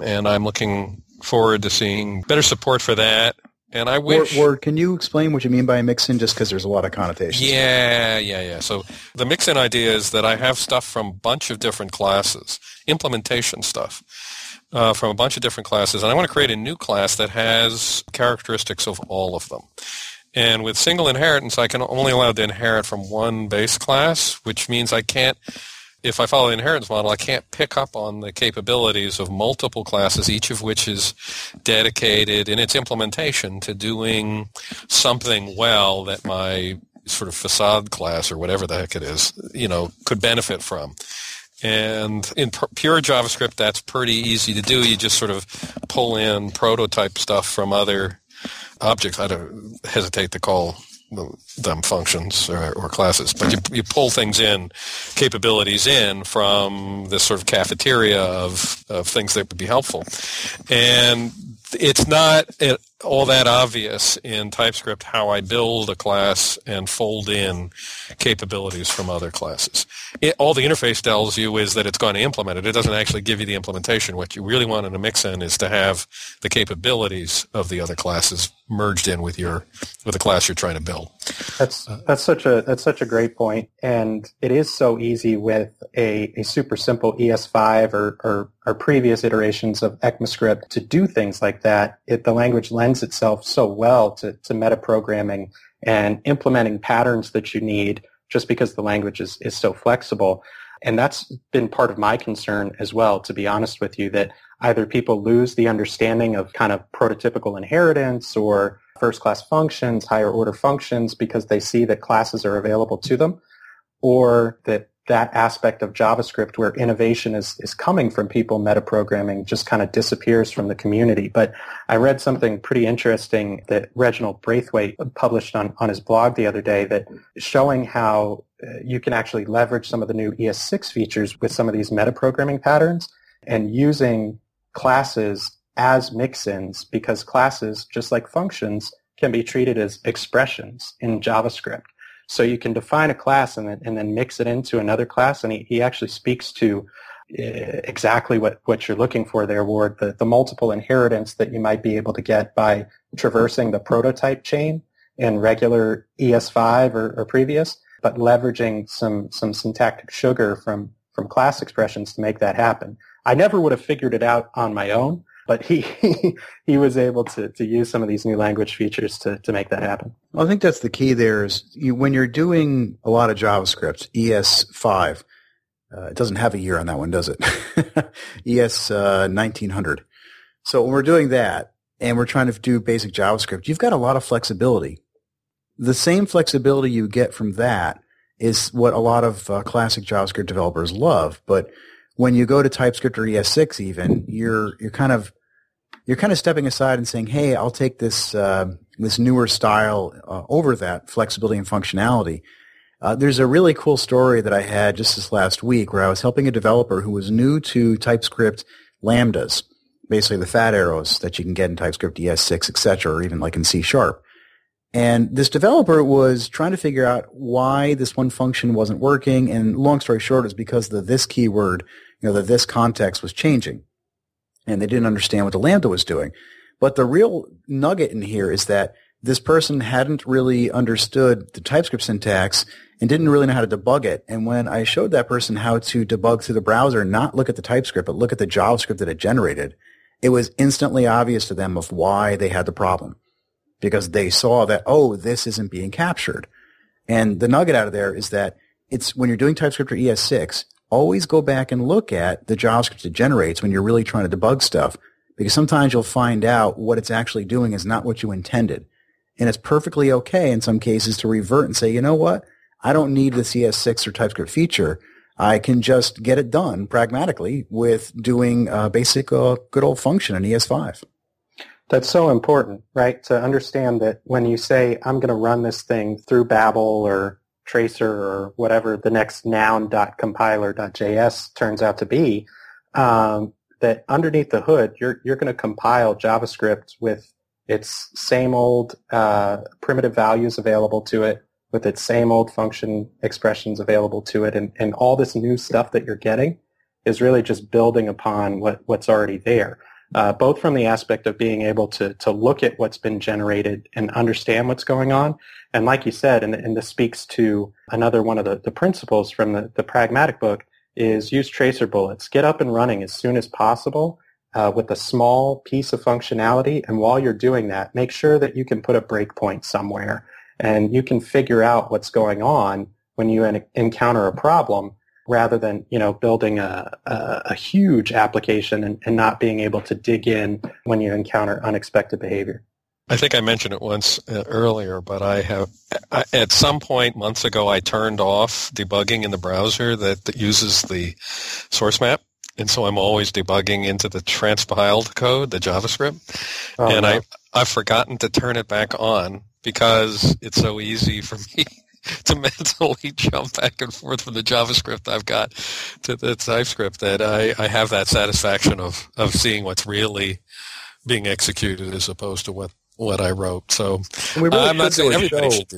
[0.00, 3.34] And I'm looking forward to seeing better support for that.
[3.72, 4.38] And I wish.
[4.38, 6.84] Or, or can you explain what you mean by mix-in, just because there's a lot
[6.84, 7.42] of connotations?
[7.42, 8.60] Yeah, yeah, yeah.
[8.60, 8.84] So
[9.16, 13.62] the mix-in idea is that I have stuff from a bunch of different classes, implementation
[13.62, 14.04] stuff
[14.74, 17.16] uh, from a bunch of different classes, and I want to create a new class
[17.16, 19.62] that has characteristics of all of them.
[20.34, 24.68] And with single inheritance, I can only allow to inherit from one base class, which
[24.68, 25.38] means I can't,
[26.02, 29.84] if I follow the inheritance model, I can't pick up on the capabilities of multiple
[29.84, 31.14] classes, each of which is
[31.62, 34.48] dedicated in its implementation to doing
[34.88, 39.68] something well that my sort of facade class or whatever the heck it is, you
[39.68, 40.96] know, could benefit from.
[41.64, 44.86] And in pure JavaScript, that's pretty easy to do.
[44.86, 45.46] You just sort of
[45.88, 48.20] pull in prototype stuff from other
[48.82, 49.18] objects.
[49.18, 50.76] I don't hesitate to call
[51.56, 54.70] them functions or, or, classes, but you, you pull things in,
[55.14, 60.02] capabilities in from this sort of cafeteria of, of things that would be helpful.
[60.68, 61.30] And
[61.72, 62.46] it's not
[63.04, 67.70] all that obvious in TypeScript how I build a class and fold in
[68.18, 69.86] capabilities from other classes.
[70.20, 72.66] It, all the interface tells you is that it's going to implement it.
[72.66, 74.16] It doesn't actually give you the implementation.
[74.16, 76.06] What you really want in a mix-in is to have
[76.40, 79.66] the capabilities of the other classes merged in with your
[80.04, 81.10] with the class you're trying to build.
[81.58, 85.36] That's uh, that's such a that's such a great point, and it is so easy
[85.36, 91.06] with a, a super simple ES5 or, or, or previous iterations of ECMAScript to do
[91.06, 91.98] things like that.
[92.06, 95.50] It, the language lends itself so well to, to metaprogramming
[95.82, 100.42] and implementing patterns that you need just because the language is, is so flexible.
[100.82, 104.32] And that's been part of my concern as well, to be honest with you, that
[104.60, 110.30] either people lose the understanding of kind of prototypical inheritance or first class functions, higher
[110.30, 113.40] order functions because they see that classes are available to them,
[114.02, 119.66] or that that aspect of JavaScript where innovation is, is coming from people metaprogramming just
[119.66, 121.28] kind of disappears from the community.
[121.28, 121.52] But
[121.88, 126.62] I read something pretty interesting that Reginald Braithwaite published on, on his blog the other
[126.62, 131.38] day that showing how uh, you can actually leverage some of the new ES6 features
[131.40, 133.08] with some of these metaprogramming patterns
[133.46, 134.38] and using
[134.72, 141.84] classes as mix-ins because classes, just like functions, can be treated as expressions in JavaScript.
[142.26, 145.44] So you can define a class and then, and then mix it into another class.
[145.44, 146.86] And he, he actually speaks to
[147.38, 151.60] uh, exactly what, what you're looking for there, Ward, the, the multiple inheritance that you
[151.60, 154.82] might be able to get by traversing the prototype chain
[155.16, 161.62] in regular ES5 or, or previous, but leveraging some, some syntactic sugar from, from class
[161.62, 162.98] expressions to make that happen.
[163.24, 165.84] I never would have figured it out on my own, but he
[166.66, 169.70] he was able to to use some of these new language features to to make
[169.70, 170.14] that happen.
[170.32, 171.12] Well, I think that's the key.
[171.12, 175.24] There is you, when you're doing a lot of JavaScript, ES5.
[175.96, 177.38] Uh, it doesn't have a year on that one, does it?
[178.46, 180.04] ES uh, 1900.
[180.64, 183.96] So when we're doing that and we're trying to do basic JavaScript, you've got a
[183.96, 184.98] lot of flexibility.
[185.78, 188.00] The same flexibility you get from that
[188.40, 191.40] is what a lot of uh, classic JavaScript developers love.
[191.46, 191.70] But
[192.16, 195.32] when you go to TypeScript or ES6 even, you're, you're kind of,
[196.06, 198.66] you're kind of stepping aside and saying, "Hey, I'll take this uh,
[198.98, 202.42] this newer style uh, over that flexibility and functionality."
[203.00, 206.08] Uh, there's a really cool story that I had just this last week where I
[206.08, 208.64] was helping a developer who was new to TypeScript
[209.02, 209.62] lambdas,
[210.08, 213.56] basically the fat arrows that you can get in TypeScript ES6, etc., or even like
[213.56, 214.22] in C Sharp.
[214.94, 219.50] And this developer was trying to figure out why this one function wasn't working.
[219.50, 221.84] And long story short, is because the this keyword,
[222.24, 223.82] know, the this context was changing.
[224.66, 226.32] And they didn't understand what the Lambda was doing.
[226.80, 232.04] But the real nugget in here is that this person hadn't really understood the TypeScript
[232.04, 232.66] syntax
[233.00, 234.24] and didn't really know how to debug it.
[234.28, 237.56] And when I showed that person how to debug through the browser, not look at
[237.56, 239.76] the TypeScript, but look at the JavaScript that it generated,
[240.20, 243.16] it was instantly obvious to them of why they had the problem
[243.80, 246.46] because they saw that, oh, this isn't being captured.
[247.08, 248.56] And the nugget out of there is that
[248.88, 253.04] it's when you're doing TypeScript or ES6, always go back and look at the JavaScript
[253.04, 254.96] it generates when you're really trying to debug stuff
[255.36, 258.86] because sometimes you'll find out what it's actually doing is not what you intended.
[259.38, 262.44] And it's perfectly okay in some cases to revert and say, you know what?
[262.82, 265.00] I don't need the ES6 or TypeScript feature.
[265.36, 270.36] I can just get it done pragmatically with doing a basic uh, good old function
[270.36, 271.02] in ES5.
[271.88, 273.22] That's so important, right?
[273.24, 277.40] To understand that when you say, I'm going to run this thing through Babel or
[277.66, 282.46] Traceur or whatever the next noun.compiler.js turns out to be,
[282.94, 287.32] um, that underneath the hood, you're, you're going to compile JavaScript with
[287.66, 293.80] its same old uh, primitive values available to it, with its same old function expressions
[293.80, 296.58] available to it, and, and all this new stuff that you're getting
[297.04, 299.78] is really just building upon what, what's already there
[300.14, 303.88] uh, both from the aspect of being able to, to look at what's been generated
[303.94, 305.36] and understand what's going on.
[305.72, 309.30] And like you said, and, and this speaks to another one of the, the principles
[309.30, 310.64] from the, the pragmatic book,
[310.96, 312.28] is use tracer bullets.
[312.28, 314.20] Get up and running as soon as possible
[314.54, 316.82] uh, with a small piece of functionality.
[316.86, 320.24] And while you're doing that, make sure that you can put a breakpoint somewhere
[320.60, 324.92] and you can figure out what's going on when you encounter a problem
[325.26, 329.80] rather than you know building a, a, a huge application and, and, not being able
[329.80, 332.62] to dig in when you encounter unexpected behavior.
[333.08, 335.70] I think I mentioned it once uh, earlier, but I have
[336.10, 340.36] I, at some point months ago I turned off debugging in the browser that, that
[340.36, 342.22] uses the source map.
[342.56, 346.74] And so I'm always debugging into the transpiled code, the JavaScript.
[346.78, 347.08] Oh, and no.
[347.08, 347.20] I,
[347.52, 351.64] I've forgotten to turn it back on because it's so easy for me
[352.24, 355.52] to mentally jump back and forth from the JavaScript I've got
[356.02, 360.40] to the TypeScript that I, I have that satisfaction of, of seeing what's really
[361.06, 363.70] being executed as opposed to what, what I wrote.
[363.72, 364.02] So
[364.36, 365.56] we really uh, I'm not saying everybody show.
[365.56, 365.76] should do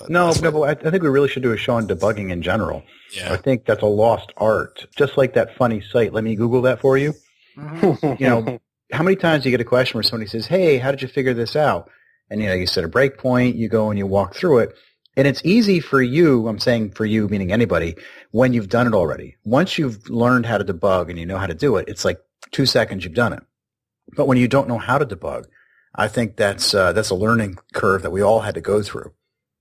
[0.00, 0.10] that.
[0.10, 2.82] No, no, but I think we really should do a show on debugging in general.
[3.12, 3.32] Yeah.
[3.32, 4.86] I think that's a lost art.
[4.96, 6.12] Just like that funny site.
[6.12, 7.14] Let me Google that for you.
[7.56, 8.22] Mm-hmm.
[8.22, 8.58] you know,
[8.92, 11.08] how many times do you get a question where somebody says, "Hey, how did you
[11.08, 11.90] figure this out?"
[12.30, 14.74] And you know, you set a breakpoint, you go and you walk through it,
[15.16, 17.96] and it's easy for you, I'm saying for you, meaning anybody,
[18.32, 19.36] when you've done it already.
[19.44, 22.18] Once you've learned how to debug and you know how to do it, it's like
[22.50, 23.42] two seconds you've done it.
[24.16, 25.44] But when you don't know how to debug,
[25.94, 29.12] I think that's, uh, that's a learning curve that we all had to go through.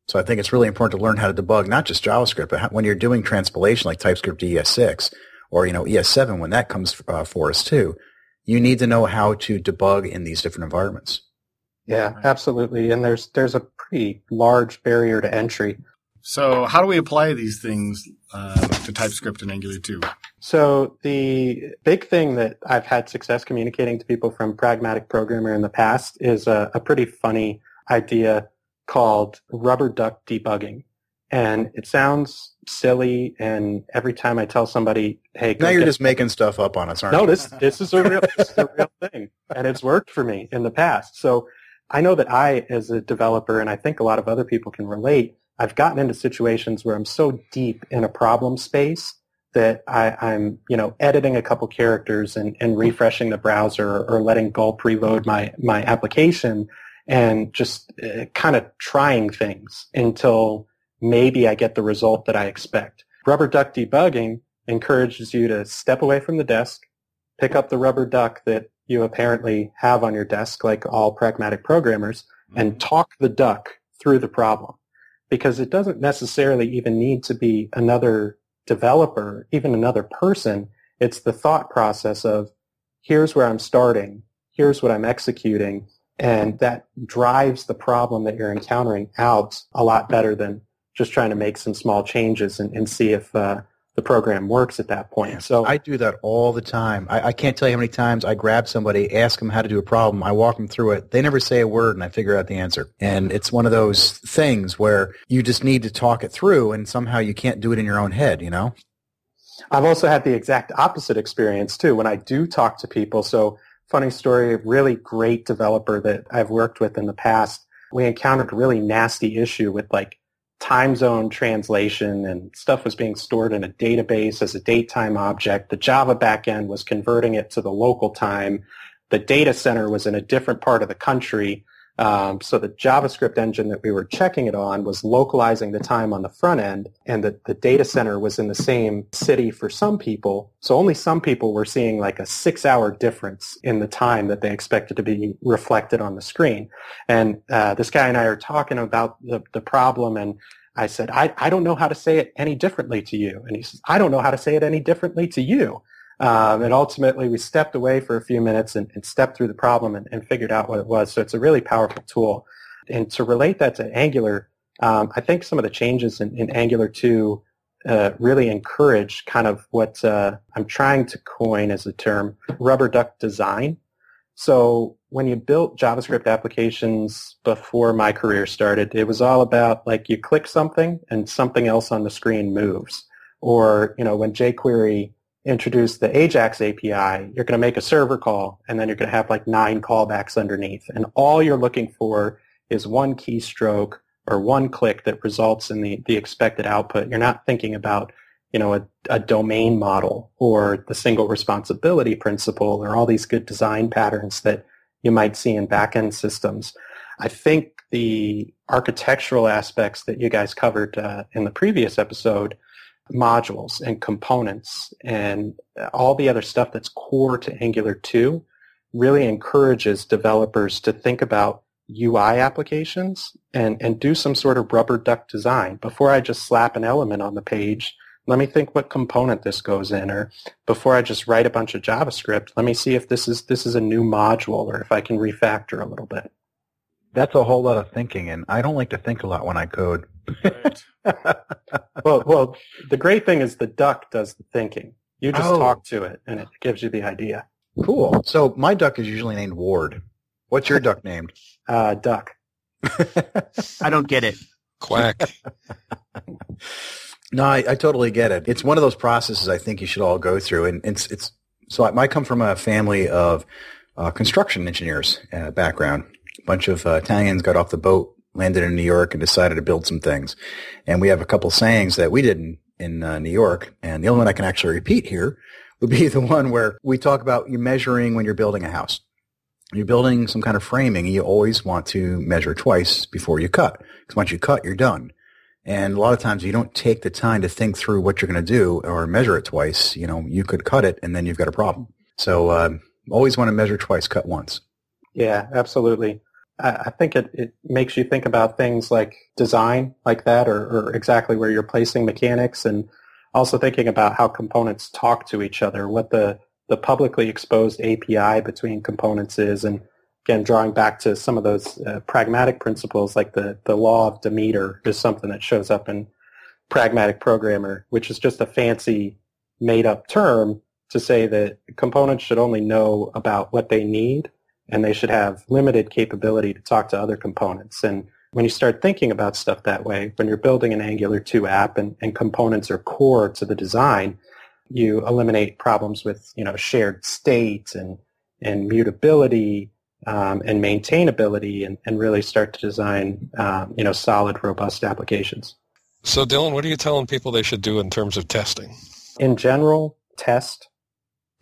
[0.07, 2.59] So I think it's really important to learn how to debug not just JavaScript, but
[2.59, 5.13] how, when you're doing transpilation like TypeScript ES6
[5.51, 7.95] or, you know, ES7 when that comes uh, for us too,
[8.43, 11.21] you need to know how to debug in these different environments.
[11.85, 12.91] Yeah, absolutely.
[12.91, 15.77] And there's there's a pretty large barrier to entry.
[16.21, 19.99] So how do we apply these things uh, to TypeScript and Angular 2?
[20.39, 25.61] So the big thing that I've had success communicating to people from Pragmatic Programmer in
[25.61, 28.47] the past is a, a pretty funny idea
[28.87, 30.85] called rubber duck debugging.
[31.29, 36.29] And it sounds silly, and every time I tell somebody, "Hey," now you're just making
[36.29, 37.25] stuff up on us, aren't no, you?
[37.25, 40.23] No, this this is a real this is a real thing, and it's worked for
[40.23, 41.19] me in the past.
[41.19, 41.47] So
[41.93, 44.71] I know that I, as a developer, and I think a lot of other people
[44.71, 49.13] can relate, I've gotten into situations where I'm so deep in a problem space
[49.53, 54.09] that I, am you know, editing a couple characters and, and refreshing the browser or,
[54.09, 56.67] or letting Gulp reload my, my application
[57.07, 60.67] and just uh, kind of trying things until
[61.01, 63.05] maybe I get the result that I expect.
[63.27, 66.81] Rubber duck debugging encourages you to step away from the desk,
[67.39, 71.63] pick up the rubber duck that you apparently have on your desk, like all pragmatic
[71.63, 72.25] programmers,
[72.55, 73.69] and talk the duck
[73.99, 74.75] through the problem.
[75.29, 80.69] Because it doesn't necessarily even need to be another developer, even another person.
[80.99, 82.51] It's the thought process of
[83.01, 85.87] here's where I'm starting, here's what I'm executing,
[86.19, 90.61] and that drives the problem that you're encountering out a lot better than
[90.95, 93.61] just trying to make some small changes and, and see if uh,
[93.95, 95.43] the program works at that point.
[95.43, 97.05] So I do that all the time.
[97.09, 99.69] I, I, can't tell you how many times I grab somebody, ask them how to
[99.69, 101.11] do a problem, I walk them through it.
[101.11, 102.89] They never say a word, and I figure out the answer.
[102.99, 106.87] And it's one of those things where you just need to talk it through, and
[106.87, 108.41] somehow you can't do it in your own head.
[108.41, 108.73] You know.
[109.69, 113.21] I've also had the exact opposite experience too when I do talk to people.
[113.23, 117.65] So funny story, a really great developer that I've worked with in the past.
[117.91, 120.17] We encountered a really nasty issue with like
[120.63, 125.17] time zone translation and stuff was being stored in a database as a date time
[125.17, 125.69] object.
[125.69, 128.63] The Java backend was converting it to the local time.
[129.09, 131.65] The data center was in a different part of the country.
[131.99, 136.11] Um, so the JavaScript engine that we were checking it on was localizing the time
[136.11, 139.69] on the front end, and the, the data center was in the same city for
[139.69, 140.51] some people.
[140.59, 144.51] So only some people were seeing like a six-hour difference in the time that they
[144.51, 146.69] expected to be reflected on the screen.
[147.07, 150.39] And uh, this guy and I are talking about the, the problem, and
[150.75, 153.43] I said, I, I don't know how to say it any differently to you.
[153.47, 155.83] And he says, I don't know how to say it any differently to you.
[156.23, 159.53] Um, and ultimately, we stepped away for a few minutes and, and stepped through the
[159.53, 161.11] problem and, and, figured out what it was.
[161.11, 162.47] So it's a really powerful tool.
[162.87, 164.47] And to relate that to Angular,
[164.79, 167.43] um, I think some of the changes in, in Angular 2
[167.89, 172.87] uh, really encourage kind of what uh, I'm trying to coin as a term, rubber
[172.87, 173.75] duck design.
[174.35, 180.07] So when you built JavaScript applications before my career started, it was all about like
[180.07, 183.03] you click something and something else on the screen moves.
[183.41, 185.11] Or, you know, when jQuery
[185.45, 189.09] introduce the Ajax API, you're going to make a server call, and then you're going
[189.09, 190.89] to have like nine callbacks underneath.
[190.95, 192.39] And all you're looking for
[192.69, 193.95] is one keystroke
[194.27, 197.09] or one click that results in the, the expected output.
[197.09, 198.13] You're not thinking about,
[198.53, 203.45] you know, a, a domain model or the single responsibility principle or all these good
[203.45, 204.65] design patterns that
[205.01, 206.73] you might see in backend systems.
[207.19, 212.57] I think the architectural aspects that you guys covered uh, in the previous episode
[213.11, 215.59] modules and components and
[215.93, 218.43] all the other stuff that's core to Angular 2
[218.93, 224.97] really encourages developers to think about UI applications and, and do some sort of rubber
[224.97, 225.75] duck design.
[225.77, 227.95] Before I just slap an element on the page,
[228.25, 230.31] let me think what component this goes in or
[230.65, 233.65] before I just write a bunch of JavaScript, let me see if this is this
[233.65, 236.31] is a new module or if I can refactor a little bit.
[237.11, 239.57] That's a whole lot of thinking and I don't like to think a lot when
[239.57, 240.05] I code.
[240.43, 240.83] Right.
[242.05, 242.55] well, well,
[242.89, 244.93] the great thing is the duck does the thinking.
[245.19, 245.57] You just oh.
[245.57, 247.47] talk to it, and it gives you the idea.
[247.83, 248.23] Cool.
[248.25, 250.01] So my duck is usually named Ward.
[250.49, 251.33] What's your duck named?
[251.65, 252.35] Uh, duck.
[253.81, 254.35] I don't get it.
[254.81, 255.31] Quack.
[257.31, 258.49] no, I, I, totally get it.
[258.49, 261.31] It's one of those processes I think you should all go through, and it's it's.
[261.69, 263.45] So I, I come from a family of
[263.95, 266.03] uh, construction engineers uh, background.
[266.37, 269.55] A bunch of uh, Italians got off the boat landed in New York and decided
[269.55, 270.35] to build some things.
[270.87, 273.75] And we have a couple sayings that we did in, in uh, New York.
[273.83, 275.37] And the only one I can actually repeat here
[275.79, 279.01] would be the one where we talk about you measuring when you're building a house.
[279.73, 281.07] You're building some kind of framing.
[281.07, 283.81] You always want to measure twice before you cut.
[284.01, 285.11] Because once you cut, you're done.
[285.65, 288.31] And a lot of times you don't take the time to think through what you're
[288.31, 289.95] going to do or measure it twice.
[289.95, 291.87] You know, you could cut it and then you've got a problem.
[292.17, 292.77] So uh,
[293.09, 294.61] always want to measure twice, cut once.
[295.13, 296.21] Yeah, absolutely.
[296.59, 300.95] I think it, it makes you think about things like design like that or, or
[300.95, 302.87] exactly where you're placing mechanics and
[303.33, 306.39] also thinking about how components talk to each other, what the,
[306.69, 309.81] the publicly exposed API between components is, and
[310.25, 314.21] again, drawing back to some of those uh, pragmatic principles like the, the law of
[314.21, 316.07] Demeter is something that shows up in
[316.69, 319.17] pragmatic programmer, which is just a fancy
[319.59, 324.29] made up term to say that components should only know about what they need
[324.69, 327.83] and they should have limited capability to talk to other components.
[327.83, 331.47] And when you start thinking about stuff that way, when you're building an Angular 2
[331.47, 334.17] app and, and components are core to the design,
[334.69, 337.97] you eliminate problems with, you know, shared state and,
[338.41, 339.69] and mutability
[340.07, 345.55] um, and maintainability and, and really start to design, um, you know, solid, robust applications.
[346.03, 348.75] So Dylan, what are you telling people they should do in terms of testing?
[349.19, 350.67] In general, test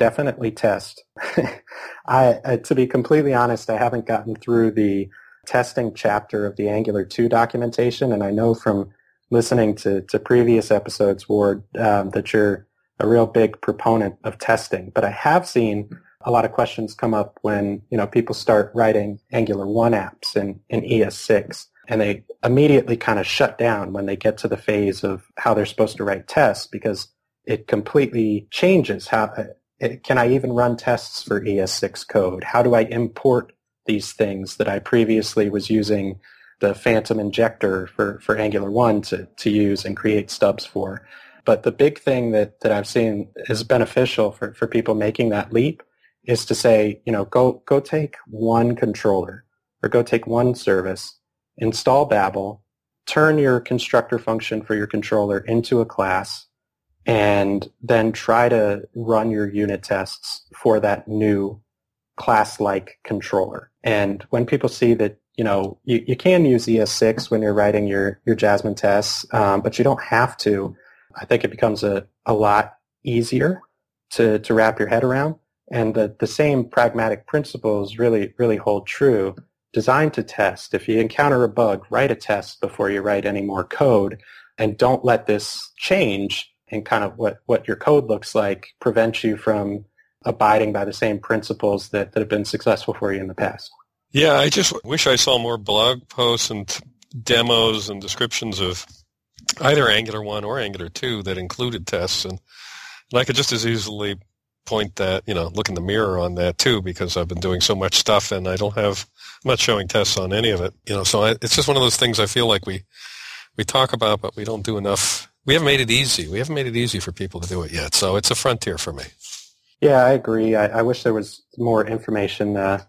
[0.02, 1.04] definitely test.
[2.08, 5.08] I, uh, to be completely honest, I haven't gotten through the
[5.46, 8.90] testing chapter of the Angular 2 documentation, and I know from
[9.30, 12.66] listening to, to previous episodes, Ward, um, that you're
[13.00, 14.92] a real big proponent of testing.
[14.96, 15.92] But I have seen
[16.22, 20.36] a lot of questions come up when, you know, people start writing Angular 1 apps
[20.36, 24.58] in, in ES6 and they immediately kind of shut down when they get to the
[24.58, 27.10] phase of how they're supposed to write tests because
[27.46, 29.34] it completely changes how,
[30.04, 32.44] can I even run tests for ES6 code?
[32.44, 33.54] How do I import
[33.86, 36.20] these things that I previously was using
[36.60, 41.08] the Phantom injector for, for Angular 1 to, to use and create stubs for?
[41.46, 45.52] But the big thing that, that I've seen is beneficial for, for people making that
[45.52, 45.82] leap
[46.26, 49.44] is to say, you know, go, go take one controller
[49.82, 51.18] or go take one service,
[51.58, 52.64] install Babel,
[53.08, 56.46] turn your constructor function for your controller into a class,
[57.06, 61.62] and then try to run your unit tests for that new
[62.18, 63.72] class-like controller.
[63.84, 67.88] And when people see that, you know, you, you can use ES6 when you're writing
[67.88, 70.76] your, your Jasmine tests, um, but you don't have to.
[71.20, 73.62] I think it becomes a, a lot easier
[74.12, 75.36] to, to wrap your head around.
[75.72, 79.36] And the, the same pragmatic principles really, really hold true.
[79.74, 80.74] Designed to test.
[80.74, 84.22] If you encounter a bug, write a test before you write any more code
[84.58, 89.24] and don't let this change and kind of what, what your code looks like prevents
[89.24, 89.86] you from
[90.24, 93.72] abiding by the same principles that, that have been successful for you in the past.
[94.12, 96.80] Yeah, I just wish I saw more blog posts and
[97.24, 98.86] demos and descriptions of
[99.62, 102.26] either Angular 1 or Angular 2 that included tests.
[102.26, 102.40] And,
[103.12, 104.18] and I could just as easily
[104.66, 107.62] point that, you know, look in the mirror on that too, because I've been doing
[107.62, 109.08] so much stuff and I don't have,
[109.44, 111.78] I'm not showing tests on any of it, you know, so I, it's just one
[111.78, 112.84] of those things I feel like we,
[113.58, 115.31] we talk about, but we don't do enough.
[115.46, 116.28] We haven't made it easy.
[116.28, 117.96] We haven't made it easy for people to do it yet.
[117.96, 119.06] So it's a frontier for me.
[119.80, 120.56] Yeah, I agree.
[120.56, 122.84] I, I wish there was more information uh,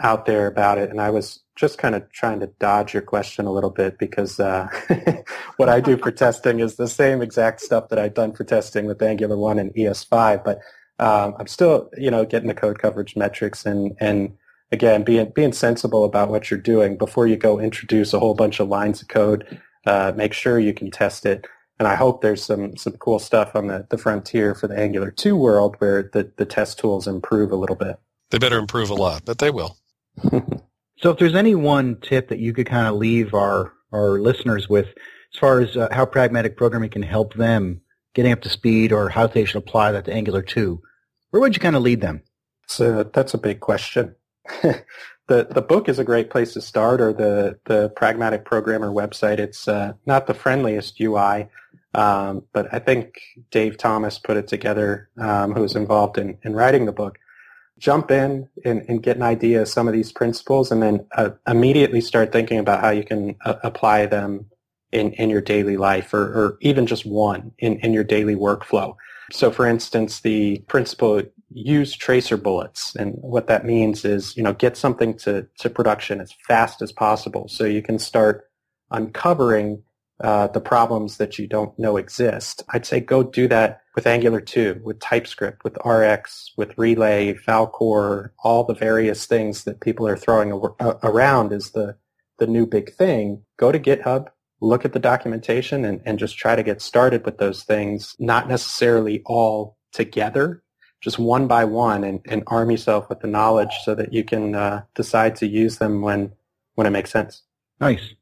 [0.00, 0.90] out there about it.
[0.90, 4.38] And I was just kind of trying to dodge your question a little bit because
[4.38, 4.68] uh,
[5.56, 8.86] what I do for testing is the same exact stuff that I've done for testing
[8.86, 10.60] with Angular 1 and ES5, but
[11.00, 14.36] um, I'm still, you know, getting the code coverage metrics and, and
[14.70, 18.60] again, being, being sensible about what you're doing before you go introduce a whole bunch
[18.60, 19.58] of lines of code.
[19.84, 21.46] Uh, make sure you can test it.
[21.78, 25.10] And I hope there's some, some cool stuff on the, the frontier for the Angular
[25.10, 28.00] 2 world where the, the test tools improve a little bit.
[28.30, 29.76] They better improve a lot, but they will.
[31.00, 34.68] So if there's any one tip that you could kind of leave our, our listeners
[34.68, 34.86] with
[35.32, 37.80] as far as uh, how pragmatic programming can help them
[38.14, 40.80] getting up to speed or how they should apply that to Angular 2,
[41.30, 42.22] where would you kind of lead them?
[42.66, 44.16] So that's a big question.
[44.62, 44.84] the
[45.28, 49.38] the book is a great place to start, or the the Pragmatic Programmer website.
[49.38, 51.48] It's uh, not the friendliest UI,
[51.94, 53.20] um, but I think
[53.50, 57.18] Dave Thomas put it together, um, who was involved in, in writing the book
[57.78, 61.30] jump in and, and, get an idea of some of these principles and then uh,
[61.46, 64.46] immediately start thinking about how you can uh, apply them
[64.92, 68.94] in, in your daily life or, or even just one in, in your daily workflow.
[69.30, 72.94] So for instance, the principle use tracer bullets.
[72.96, 76.92] And what that means is, you know, get something to, to production as fast as
[76.92, 78.50] possible so you can start
[78.90, 79.82] uncovering
[80.20, 82.64] uh, the problems that you don't know exist.
[82.70, 88.30] I'd say go do that with Angular 2, with TypeScript, with RX, with Relay, Falcor,
[88.42, 90.52] all the various things that people are throwing
[91.02, 91.96] around is the,
[92.38, 93.42] the new big thing.
[93.56, 94.28] Go to GitHub,
[94.60, 98.48] look at the documentation and, and just try to get started with those things, not
[98.48, 100.62] necessarily all together,
[101.00, 104.54] just one by one and, and arm yourself with the knowledge so that you can
[104.54, 106.32] uh, decide to use them when,
[106.74, 107.42] when it makes sense.
[107.80, 108.14] Nice.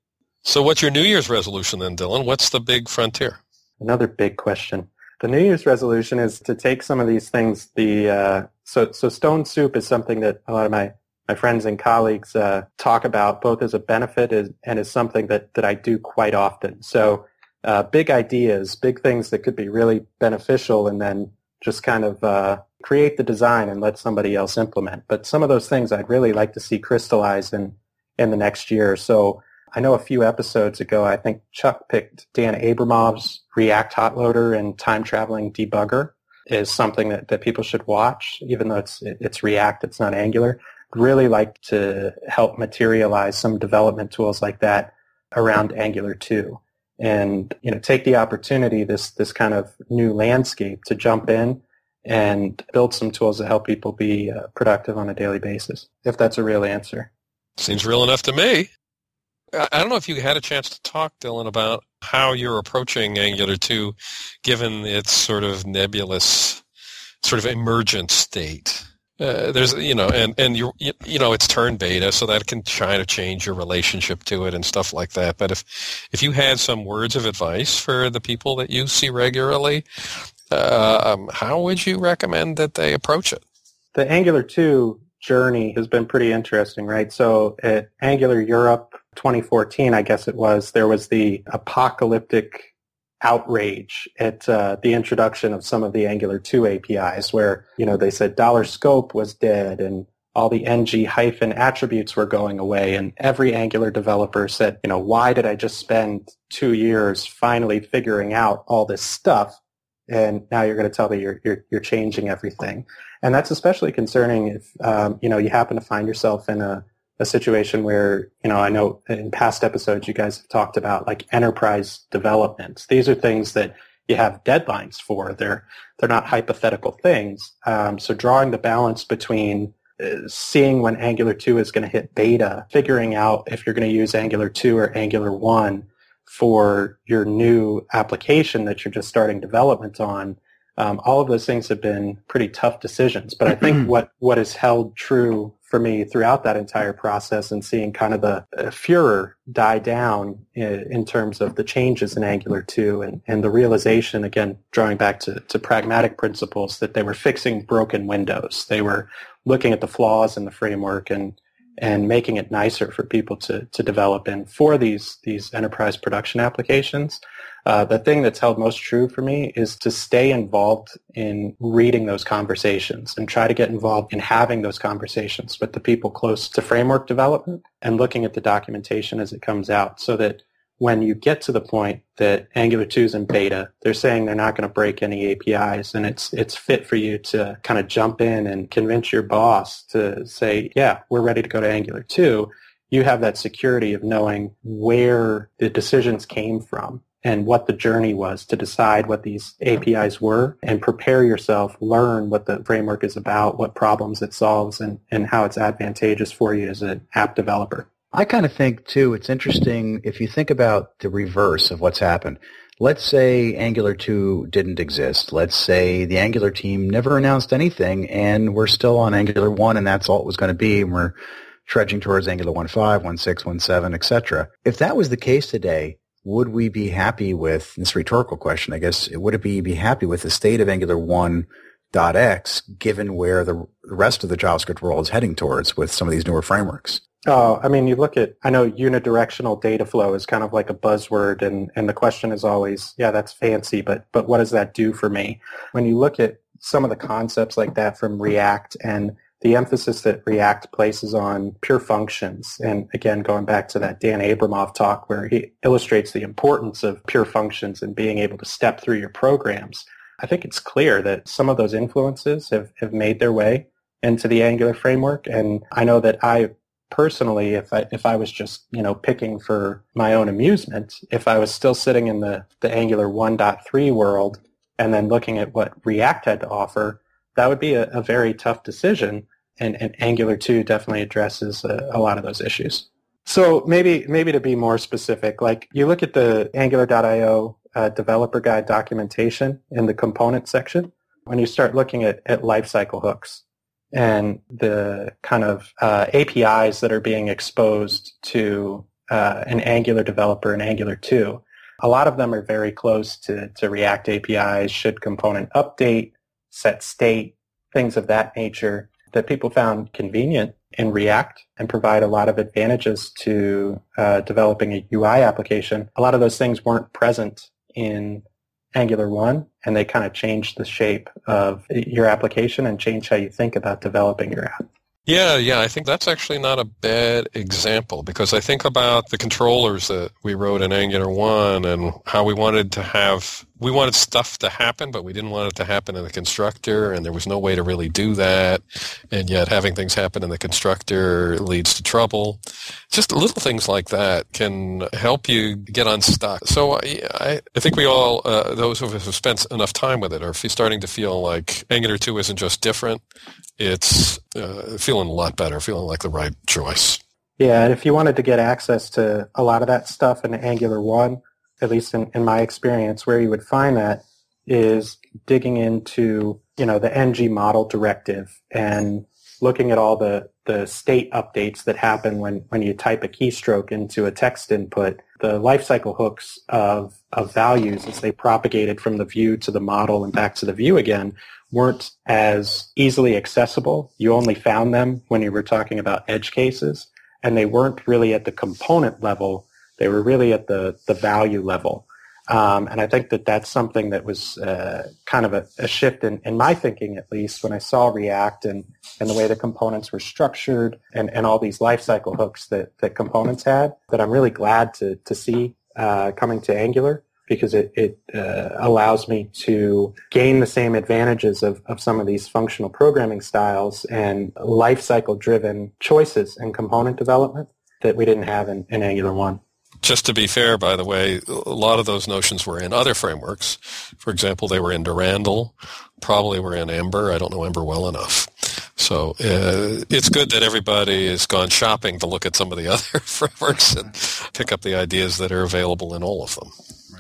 [0.47, 2.25] So what's your New Year's resolution then, Dylan?
[2.25, 3.41] What's the big frontier?
[3.81, 4.89] Another big question.
[5.21, 7.69] The New Year's resolution is to take some of these things.
[7.75, 10.93] The uh, so so stone soup is something that a lot of my
[11.27, 15.53] my friends and colleagues uh, talk about both as a benefit and as something that
[15.55, 16.81] that I do quite often.
[16.81, 17.27] So
[17.65, 22.23] uh, big ideas, big things that could be really beneficial, and then just kind of
[22.23, 25.03] uh, create the design and let somebody else implement.
[25.09, 27.75] But some of those things I'd really like to see crystallize in
[28.17, 28.95] in the next year.
[28.95, 29.43] So
[29.77, 34.55] I know a few episodes ago, I think Chuck picked Dan Abramov's React Hot Loader
[34.55, 36.13] and Time Traveling Debugger
[36.47, 40.59] is something that, that people should watch, even though it's, it's React, it's not Angular.
[40.95, 44.95] I'd really like to help materialize some development tools like that
[45.35, 46.59] around Angular 2
[46.99, 51.61] and, you know, take the opportunity, this, this kind of new landscape to jump in
[52.03, 56.17] and build some tools that help people be uh, productive on a daily basis, if
[56.17, 57.13] that's a real answer.
[57.59, 58.71] Seems real enough to me.
[59.73, 63.19] I don't know if you had a chance to talk, Dylan, about how you're approaching
[63.19, 63.95] Angular 2,
[64.43, 66.63] given its sort of nebulous,
[67.25, 68.85] sort of emergent state.
[69.19, 72.63] Uh, there's, you know, and and you you know, it's turn beta, so that can
[72.63, 75.39] try to change your relationship to it and stuff like that.
[75.39, 79.09] But if if you had some words of advice for the people that you see
[79.09, 79.85] regularly,
[80.51, 83.43] uh, um, how would you recommend that they approach it?
[83.97, 87.13] the Angular 2 journey has been pretty interesting, right?
[87.13, 92.75] So at Angular Europe 2014, I guess it was, there was the apocalyptic
[93.23, 97.97] outrage at uh, the introduction of some of the Angular 2 APIs where, you know,
[97.97, 102.95] they said dollar scope was dead and all the ng hyphen attributes were going away
[102.95, 107.81] and every Angular developer said, you know, why did I just spend two years finally
[107.81, 109.59] figuring out all this stuff?
[110.09, 112.85] And now you're going to tell me you're, you're, you're changing everything.
[113.23, 116.85] And that's especially concerning if, um, you know, you happen to find yourself in a,
[117.19, 121.07] a situation where, you know, I know in past episodes you guys have talked about
[121.07, 122.87] like enterprise developments.
[122.87, 123.75] These are things that
[124.09, 125.33] you have deadlines for.
[125.33, 125.67] They're,
[125.99, 127.53] they're not hypothetical things.
[127.65, 132.15] Um, so drawing the balance between uh, seeing when Angular 2 is going to hit
[132.15, 135.87] beta, figuring out if you're going to use Angular 2 or Angular 1
[136.27, 140.37] for your new application that you're just starting development on,
[140.77, 143.33] um, all of those things have been pretty tough decisions.
[143.33, 147.65] But I think what, what has held true for me throughout that entire process and
[147.65, 152.23] seeing kind of the uh, furor die down in, in, terms of the changes in
[152.23, 157.03] Angular 2 and, and the realization, again, drawing back to, to pragmatic principles, that they
[157.03, 158.65] were fixing broken windows.
[158.69, 159.09] They were
[159.45, 161.39] looking at the flaws in the framework and
[161.79, 166.41] and making it nicer for people to, to develop in for these these enterprise production
[166.41, 167.21] applications.
[167.67, 172.07] Uh, the thing that's held most true for me is to stay involved in reading
[172.07, 176.49] those conversations and try to get involved in having those conversations with the people close
[176.49, 180.43] to framework development and looking at the documentation as it comes out so that
[180.79, 184.37] when you get to the point that Angular 2 is in beta, they're saying they're
[184.37, 187.89] not going to break any APIs and it's, it's fit for you to kind of
[187.89, 192.05] jump in and convince your boss to say, yeah, we're ready to go to Angular
[192.05, 192.49] 2.
[192.91, 198.15] You have that security of knowing where the decisions came from and what the journey
[198.15, 203.17] was to decide what these APIs were and prepare yourself, learn what the framework is
[203.17, 207.35] about, what problems it solves, and, and how it's advantageous for you as an app
[207.35, 207.91] developer.
[208.13, 211.99] I kind of think too, it's interesting if you think about the reverse of what's
[211.99, 212.39] happened.
[212.79, 215.33] Let's say Angular 2 didn't exist.
[215.33, 219.87] Let's say the Angular team never announced anything and we're still on Angular 1 and
[219.87, 221.15] that's all it was going to be and we're
[221.67, 224.49] trudging towards Angular 1.5, 1.6, 1.7, etc.
[224.65, 228.81] If that was the case today, would we be happy with, this rhetorical question, I
[228.81, 233.65] guess, would it be, be happy with the state of Angular 1.x given where the
[233.85, 237.01] rest of the JavaScript world is heading towards with some of these newer frameworks?
[237.29, 240.69] Oh, I mean, you look at, I know unidirectional data flow is kind of like
[240.69, 244.51] a buzzword and, and the question is always, yeah, that's fancy, but, but what does
[244.51, 245.41] that do for me?
[245.71, 250.03] When you look at some of the concepts like that from React and the emphasis
[250.03, 255.09] that React places on pure functions, and again, going back to that Dan Abramov talk
[255.09, 259.11] where he illustrates the importance of pure functions and being able to step through your
[259.11, 259.85] programs,
[260.21, 263.67] I think it's clear that some of those influences have, have made their way
[264.03, 265.27] into the Angular framework.
[265.27, 266.51] And I know that I
[266.91, 271.29] personally, if I if I was just you know picking for my own amusement, if
[271.29, 274.41] I was still sitting in the the Angular 1.3 world
[274.79, 277.01] and then looking at what React had to offer,
[277.37, 279.27] that would be a, a very tough decision.
[279.59, 282.91] And, and Angular 2 definitely addresses a, a lot of those issues.
[283.25, 288.41] So maybe maybe to be more specific, like you look at the Angular.io uh, developer
[288.41, 290.93] guide documentation in the component section,
[291.25, 293.43] when you start looking at, at lifecycle hooks,
[293.93, 300.55] and the kind of uh, APIs that are being exposed to uh, an Angular developer
[300.55, 301.43] in Angular 2.
[301.81, 306.13] A lot of them are very close to, to React APIs, should component update,
[306.57, 307.37] set state,
[307.73, 312.39] things of that nature that people found convenient in React and provide a lot of
[312.39, 315.91] advantages to uh, developing a UI application.
[315.97, 318.23] A lot of those things weren't present in
[318.75, 323.17] Angular 1 and they kind of changed the shape of your application and change how
[323.17, 324.67] you think about developing your app.
[325.07, 329.19] Yeah, yeah, I think that's actually not a bad example because I think about the
[329.19, 333.95] controllers that we wrote in Angular 1 and how we wanted to have, we wanted
[333.95, 337.13] stuff to happen, but we didn't want it to happen in the constructor and there
[337.13, 338.63] was no way to really do that.
[339.11, 342.41] And yet having things happen in the constructor leads to trouble.
[342.91, 346.47] Just little things like that can help you get unstuck.
[346.47, 350.01] So I, I think we all, uh, those of us who have spent enough time
[350.01, 353.03] with it are starting to feel like Angular 2 isn't just different,
[353.59, 356.99] it's uh, feeling a lot better, feeling like the right choice.
[357.39, 360.35] Yeah, and if you wanted to get access to a lot of that stuff in
[360.35, 361.21] Angular 1,
[361.61, 364.05] at least in, in my experience, where you would find that
[364.47, 369.07] is digging into, you know, the ng model directive and
[369.41, 373.71] looking at all the, the state updates that happen when, when you type a keystroke
[373.71, 379.05] into a text input the lifecycle hooks of, of values as they propagated from the
[379.05, 381.15] view to the model and back to the view again
[381.53, 383.93] weren't as easily accessible.
[383.99, 386.89] You only found them when you were talking about edge cases,
[387.23, 389.47] and they weren't really at the component level.
[389.79, 391.87] They were really at the, the value level.
[392.29, 396.03] Um, and I think that that's something that was uh, kind of a, a shift
[396.03, 398.65] in, in, my thinking, at least, when I saw React and,
[398.99, 402.97] and the way the components were structured and, and all these lifecycle hooks that, that
[402.97, 407.73] components had, that I'm really glad to, to see uh, coming to Angular because it,
[407.77, 412.71] it uh, allows me to gain the same advantages of, of some of these functional
[412.71, 417.49] programming styles and lifecycle driven choices in component development
[417.83, 419.41] that we didn't have in, in Angular 1
[419.83, 422.95] just to be fair, by the way, a lot of those notions were in other
[422.95, 423.57] frameworks.
[423.99, 425.55] For example, they were in Durandal,
[426.01, 427.13] probably were in Ember.
[427.13, 428.29] I don't know Ember well enough.
[428.77, 432.69] So uh, it's good that everybody has gone shopping to look at some of the
[432.73, 433.93] other frameworks and
[434.35, 436.51] pick up the ideas that are available in all of them.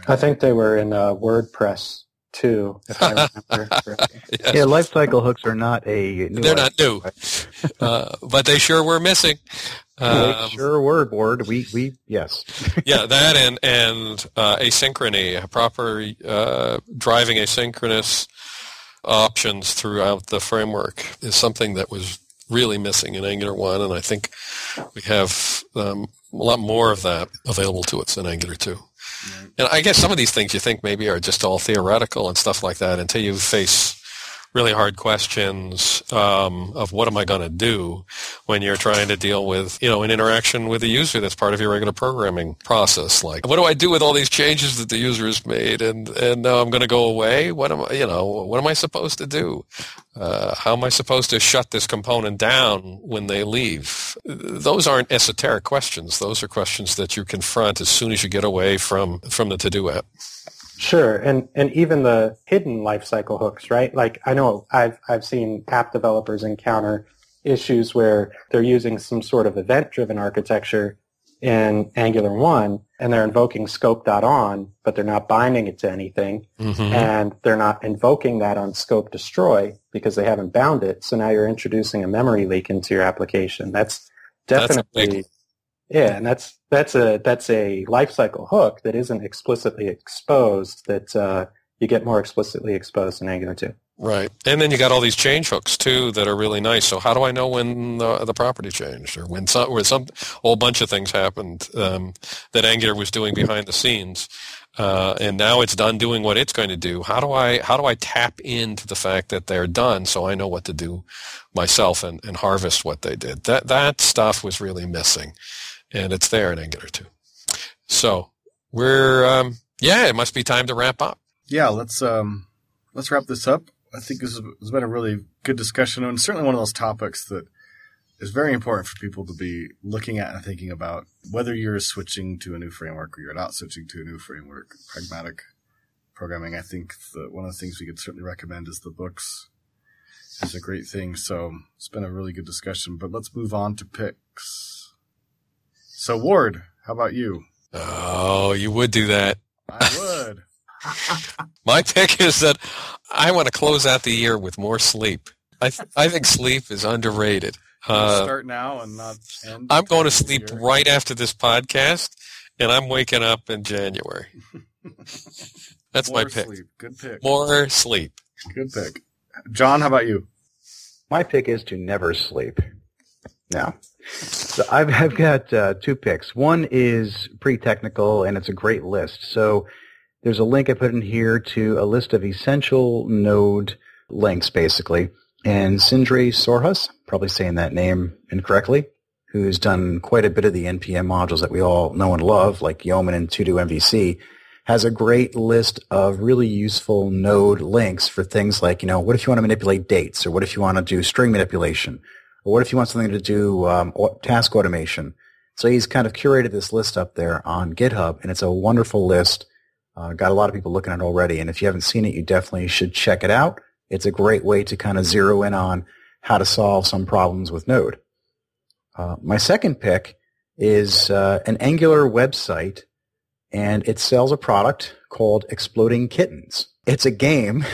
[0.08, 2.02] I think they were in uh, WordPress
[2.32, 3.68] too, if I remember.
[4.30, 4.54] yes.
[4.54, 6.42] Yeah, lifecycle hooks are not a new.
[6.42, 7.02] They're not new,
[7.80, 9.38] uh, but they sure were missing.
[9.98, 11.46] Um, sure were board.
[11.46, 12.44] We we yes.
[12.84, 18.28] yeah, that and and uh, asynchrony, proper uh, driving asynchronous
[19.04, 22.18] options throughout the framework is something that was
[22.50, 24.30] really missing in Angular one, and I think
[24.94, 28.78] we have um, a lot more of that available to us in Angular two.
[29.58, 32.36] And I guess some of these things you think maybe are just all theoretical and
[32.36, 34.00] stuff like that until you face
[34.56, 38.06] really hard questions um, of what am I going to do
[38.46, 41.52] when you're trying to deal with, you know, an interaction with a user that's part
[41.52, 43.22] of your regular programming process.
[43.22, 45.82] Like, what do I do with all these changes that the user has made?
[45.82, 47.52] And, and now I'm going to go away.
[47.52, 49.66] What am I, you know, what am I supposed to do?
[50.16, 54.16] Uh, how am I supposed to shut this component down when they leave?
[54.24, 56.18] Those aren't esoteric questions.
[56.18, 59.58] Those are questions that you confront as soon as you get away from, from the
[59.58, 60.06] to-do app.
[60.78, 63.94] Sure, and and even the hidden lifecycle hooks, right?
[63.94, 67.06] Like I know I've I've seen app developers encounter
[67.44, 70.98] issues where they're using some sort of event-driven architecture
[71.40, 76.46] in Angular 1 and they're invoking scope.on, but they're not binding it to anything.
[76.58, 76.82] Mm-hmm.
[76.82, 81.04] And they're not invoking that on scope destroy because they haven't bound it.
[81.04, 83.70] So now you're introducing a memory leak into your application.
[83.70, 84.10] That's
[84.46, 85.28] definitely That's
[85.88, 91.46] yeah, and that's that's a that's a lifecycle hook that isn't explicitly exposed that uh,
[91.78, 93.72] you get more explicitly exposed in Angular 2.
[93.98, 96.84] Right, and then you got all these change hooks too that are really nice.
[96.84, 100.06] So how do I know when the, the property changed or when some, or some
[100.42, 102.12] whole bunch of things happened um,
[102.52, 104.28] that Angular was doing behind the scenes,
[104.76, 107.02] uh, and now it's done doing what it's going to do?
[107.04, 110.34] How do I how do I tap into the fact that they're done so I
[110.34, 111.04] know what to do
[111.54, 113.44] myself and, and harvest what they did?
[113.44, 115.32] That that stuff was really missing
[115.92, 117.04] and it's there in Angular 2.
[117.86, 118.30] So
[118.72, 121.18] we're um, yeah, it must be time to wrap up.
[121.46, 122.46] Yeah, let's um,
[122.94, 123.70] let's wrap this up.
[123.94, 127.26] I think this has been a really good discussion, and certainly one of those topics
[127.28, 127.46] that
[128.18, 131.06] is very important for people to be looking at and thinking about.
[131.30, 134.74] Whether you're switching to a new framework or you're not switching to a new framework,
[134.88, 135.42] pragmatic
[136.14, 136.54] programming.
[136.54, 139.48] I think the, one of the things we could certainly recommend is the books.
[140.42, 141.16] Is a great thing.
[141.16, 142.98] So it's been a really good discussion.
[142.98, 144.85] But let's move on to picks.
[145.98, 147.44] So Ward, how about you?
[147.72, 149.38] Oh, you would do that.
[149.68, 150.42] I would.
[151.64, 152.58] My pick is that
[153.10, 155.30] I want to close out the year with more sleep.
[155.62, 157.56] I th- I think sleep is underrated.
[157.88, 159.16] Uh, start now and not
[159.48, 159.68] end.
[159.70, 162.14] I'm going to sleep right after this podcast,
[162.58, 164.26] and I'm waking up in January.
[165.92, 166.44] That's more my pick.
[166.44, 166.66] Sleep.
[166.76, 167.24] Good pick.
[167.24, 168.12] More sleep.
[168.54, 169.02] Good pick.
[169.50, 170.28] John, how about you?
[171.10, 172.60] My pick is to never sleep.
[173.50, 173.72] No.
[174.06, 176.34] So I've, I've got uh, two picks.
[176.34, 179.24] One is pretty technical, and it's a great list.
[179.24, 179.66] So
[180.22, 183.76] there's a link I put in here to a list of essential node
[184.08, 185.10] links, basically.
[185.44, 188.86] And Sindre Sorhus, probably saying that name incorrectly,
[189.32, 192.62] who's done quite a bit of the NPM modules that we all know and love,
[192.62, 194.18] like Yeoman and To-Do MVC,
[194.64, 199.14] has a great list of really useful node links for things like, you know, what
[199.14, 202.00] if you want to manipulate dates, or what if you want to do string manipulation,
[202.46, 203.92] or what if you want something to do um,
[204.22, 205.14] task automation?
[205.56, 209.04] So he's kind of curated this list up there on GitHub, and it's a wonderful
[209.04, 209.46] list.
[209.96, 212.04] Uh, got a lot of people looking at it already, and if you haven't seen
[212.04, 213.60] it, you definitely should check it out.
[213.90, 215.86] It's a great way to kind of zero in on
[216.20, 217.98] how to solve some problems with Node.
[218.94, 220.16] Uh, my second pick
[220.56, 222.82] is uh, an Angular website,
[223.50, 226.68] and it sells a product called Exploding Kittens.
[226.86, 227.64] It's a game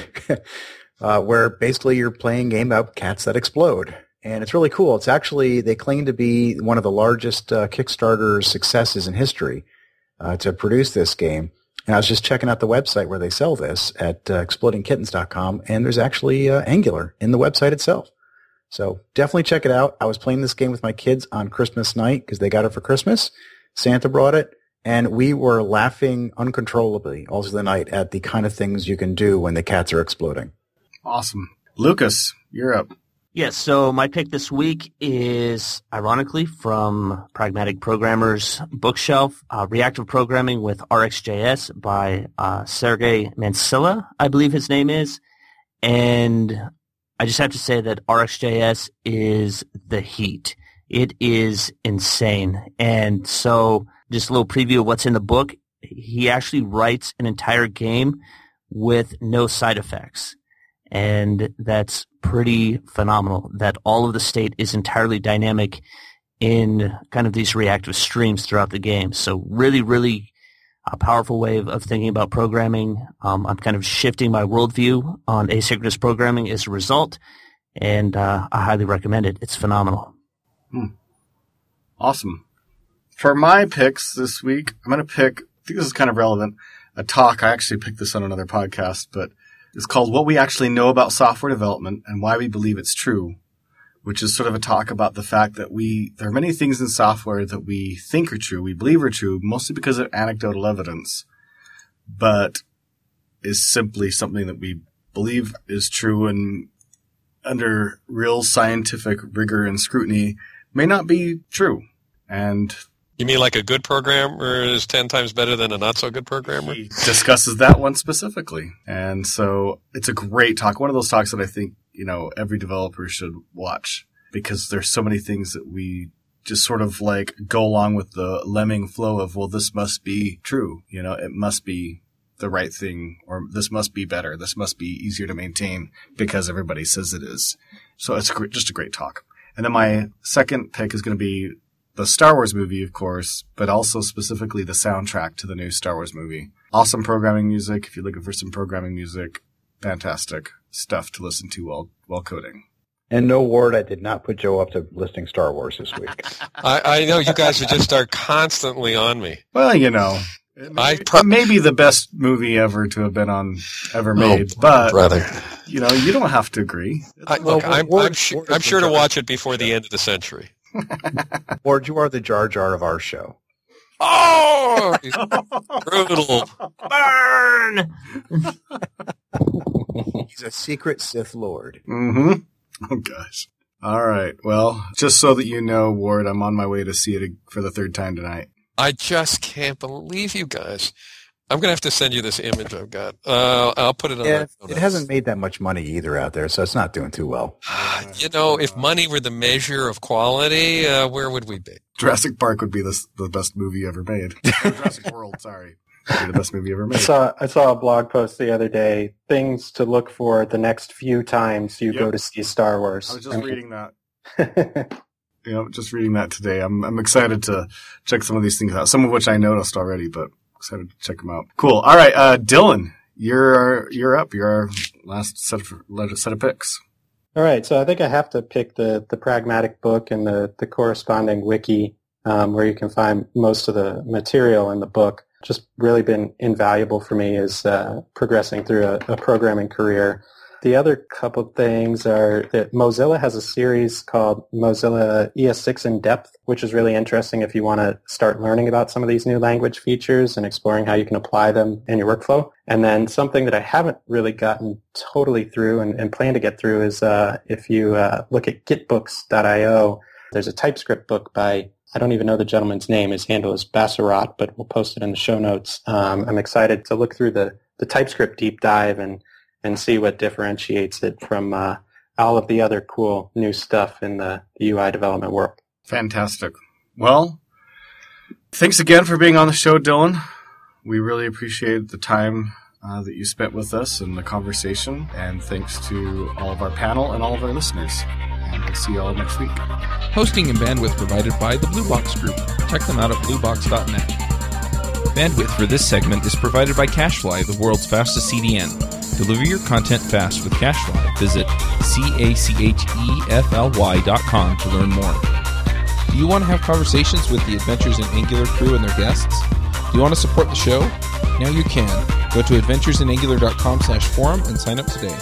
[1.01, 4.97] uh, where basically you're playing a game about cats that explode and it's really cool.
[4.97, 9.65] It's actually they claim to be one of the largest uh, Kickstarter successes in history.
[10.23, 11.51] uh, to produce this game.
[11.87, 15.63] And I was just checking out the website where they sell this at uh, explodingkittens.com,
[15.67, 18.09] and there's actually uh, Angular in the website itself.
[18.69, 19.97] So definitely check it out.
[20.01, 22.73] I was playing this game with my kids on Christmas night because they got it
[22.73, 23.33] for Christmas.
[23.75, 24.55] Santa brought it,
[24.85, 28.97] and we were laughing uncontrollably all through the night at the kind of things you
[28.97, 30.53] can do when the cats are exploding.
[31.05, 31.51] Awesome.
[31.77, 32.93] Lukas, you're up.
[33.35, 40.61] Yes, so my pick this week is, ironically, from Pragmatic Programmer's bookshelf, uh, Reactive Programming
[40.61, 45.19] with RxJS by uh, Sergi Mansilla, I believe his name is.
[45.83, 46.61] And
[47.19, 50.55] I just have to say that RxJS is the heat.
[50.91, 52.63] It is insane.
[52.79, 55.55] And so just a little preview of what's in the book.
[55.81, 58.21] He actually writes an entire game
[58.69, 60.37] with no side effects.
[60.91, 65.83] And that's pretty phenomenal that all of the state is entirely dynamic
[66.41, 69.13] in kind of these reactive streams throughout the game.
[69.13, 70.33] So really, really
[70.91, 73.07] a powerful way of, of thinking about programming.
[73.21, 77.19] Um, I'm kind of shifting my worldview on asynchronous programming as a result,
[77.77, 79.39] and uh, I highly recommend it.
[79.41, 80.15] It's phenomenal.
[80.71, 80.87] Hmm.
[82.01, 82.45] Awesome.
[83.11, 86.17] For my picks this week, I'm going to pick, I think this is kind of
[86.17, 86.57] relevant,
[86.97, 87.45] a talk.
[87.45, 89.31] I actually picked this on another podcast, but
[89.75, 93.37] it's called What We Actually Know About Software Development and Why We Believe It's True,
[94.03, 96.81] which is sort of a talk about the fact that we, there are many things
[96.81, 100.67] in software that we think are true, we believe are true, mostly because of anecdotal
[100.67, 101.25] evidence,
[102.07, 102.63] but
[103.43, 104.81] is simply something that we
[105.15, 106.69] believe is true and
[107.45, 110.37] under real scientific rigor and scrutiny
[110.75, 111.83] may not be true.
[112.29, 112.75] And
[113.23, 116.27] You mean like a good programmer is 10 times better than a not so good
[116.27, 116.75] programmer?
[116.75, 118.73] he discusses that one specifically.
[118.85, 120.81] And so it's a great talk.
[120.81, 124.91] One of those talks that I think, you know, every developer should watch because there's
[124.91, 126.09] so many things that we
[126.43, 130.41] just sort of like go along with the lemming flow of, well, this must be
[130.43, 130.83] true.
[130.89, 132.03] You know, it must be
[132.39, 134.37] the right thing or this must be better.
[134.37, 137.57] This must be easier to maintain because everybody says it is.
[137.97, 139.25] So it's just a great talk.
[139.57, 141.53] And then my second pick is going to be
[141.95, 145.95] the Star Wars movie, of course, but also specifically the soundtrack to the new Star
[145.95, 146.51] Wars movie.
[146.73, 147.87] Awesome programming music.
[147.87, 149.43] If you're looking for some programming music,
[149.81, 152.65] fantastic stuff to listen to while, while coding.
[153.11, 156.09] And no Ward, I did not put Joe up to listing Star Wars this week.
[156.55, 159.41] I, I know you guys would just are constantly on me.
[159.53, 160.19] Well, you know,
[160.57, 163.59] it may, I pro- it may be the best movie ever to have been on,
[163.93, 165.27] ever made, but, brother.
[165.67, 167.05] you know, you don't have to agree.
[167.27, 169.91] I, look, Well, I'm, I'm, su- I'm sure to watch it before the end of
[169.91, 170.49] the century.
[171.65, 173.39] Ward, you are the Jar Jar of our show.
[174.01, 174.97] Oh,
[175.87, 176.49] brutal.
[176.89, 177.95] Burn!
[180.29, 181.81] He's a secret Sith Lord.
[181.89, 182.41] Mm-hmm.
[182.91, 183.49] Oh gosh.
[183.83, 184.35] All right.
[184.43, 187.63] Well, just so that you know, Ward, I'm on my way to see it for
[187.63, 188.49] the third time tonight.
[188.79, 190.93] I just can't believe you guys.
[191.53, 193.15] I'm gonna have to send you this image I've got.
[193.25, 194.27] Uh, I'll put it on.
[194.27, 197.11] Yeah, the it hasn't made that much money either out there, so it's not doing
[197.11, 197.59] too well.
[198.17, 201.77] You know, if money were the measure of quality, uh, where would we be?
[201.99, 204.35] Jurassic Park would be the the best movie ever made.
[204.63, 205.77] Jurassic World, sorry,
[206.11, 207.01] would be the best movie ever I made.
[207.01, 209.15] saw I saw a blog post the other day.
[209.29, 211.99] Things to look for the next few times you Yep.
[212.01, 213.09] go to see Star Wars.
[213.11, 213.93] I was just I mean- reading that.
[215.45, 216.61] You know, just reading that today.
[216.61, 217.67] I'm I'm excited to
[218.05, 218.89] check some of these things out.
[218.89, 220.31] Some of which I noticed already, but
[220.63, 221.47] excited to check them out.
[221.57, 221.81] Cool.
[221.81, 224.33] All right, uh, Dylan, you're you're up.
[224.33, 224.71] You're our
[225.05, 226.81] last set of set of picks.
[227.35, 230.55] All right, so I think I have to pick the the pragmatic book and the
[230.59, 235.25] the corresponding wiki um, where you can find most of the material in the book.
[235.43, 240.25] Just really been invaluable for me as uh, progressing through a, a programming career.
[240.63, 246.37] The other couple things are that Mozilla has a series called Mozilla ES6 in depth,
[246.45, 249.41] which is really interesting if you want to start learning about some of these new
[249.41, 252.49] language features and exploring how you can apply them in your workflow.
[252.69, 256.61] And then something that I haven't really gotten totally through and, and plan to get
[256.61, 260.01] through is uh, if you uh, look at gitbooks.io,
[260.31, 263.11] there's a TypeScript book by I don't even know the gentleman's name.
[263.11, 265.81] His handle is Basarat, but we'll post it in the show notes.
[265.87, 269.23] Um, I'm excited to look through the, the TypeScript deep dive and
[269.65, 271.77] and see what differentiates it from uh,
[272.19, 275.53] all of the other cool new stuff in the, the UI development world.
[275.85, 276.53] Fantastic.
[276.97, 277.41] Well,
[278.51, 280.23] thanks again for being on the show, Dylan.
[280.85, 282.53] We really appreciate the time
[282.83, 285.09] uh, that you spent with us and the conversation.
[285.15, 287.93] And thanks to all of our panel and all of our listeners.
[288.07, 289.51] And we'll see you all next week.
[289.51, 292.37] Hosting and bandwidth provided by the Blue Box Group.
[292.69, 294.32] Check them out at bluebox.net.
[295.11, 298.79] Bandwidth for this segment is provided by CacheFly, the world's fastest CDN.
[299.19, 301.19] Deliver your content fast with CacheFly.
[301.19, 301.47] Visit
[301.83, 302.81] C-A-C-H-E-F-L-Y
[304.05, 305.15] dot com to learn more.
[306.11, 309.41] Do you want to have conversations with the Adventures in Angular crew and their guests?
[309.91, 310.81] Do you want to support the show?
[311.39, 311.89] Now you can.
[312.35, 315.17] Go to adventuresinangular.com slash forum and sign up today.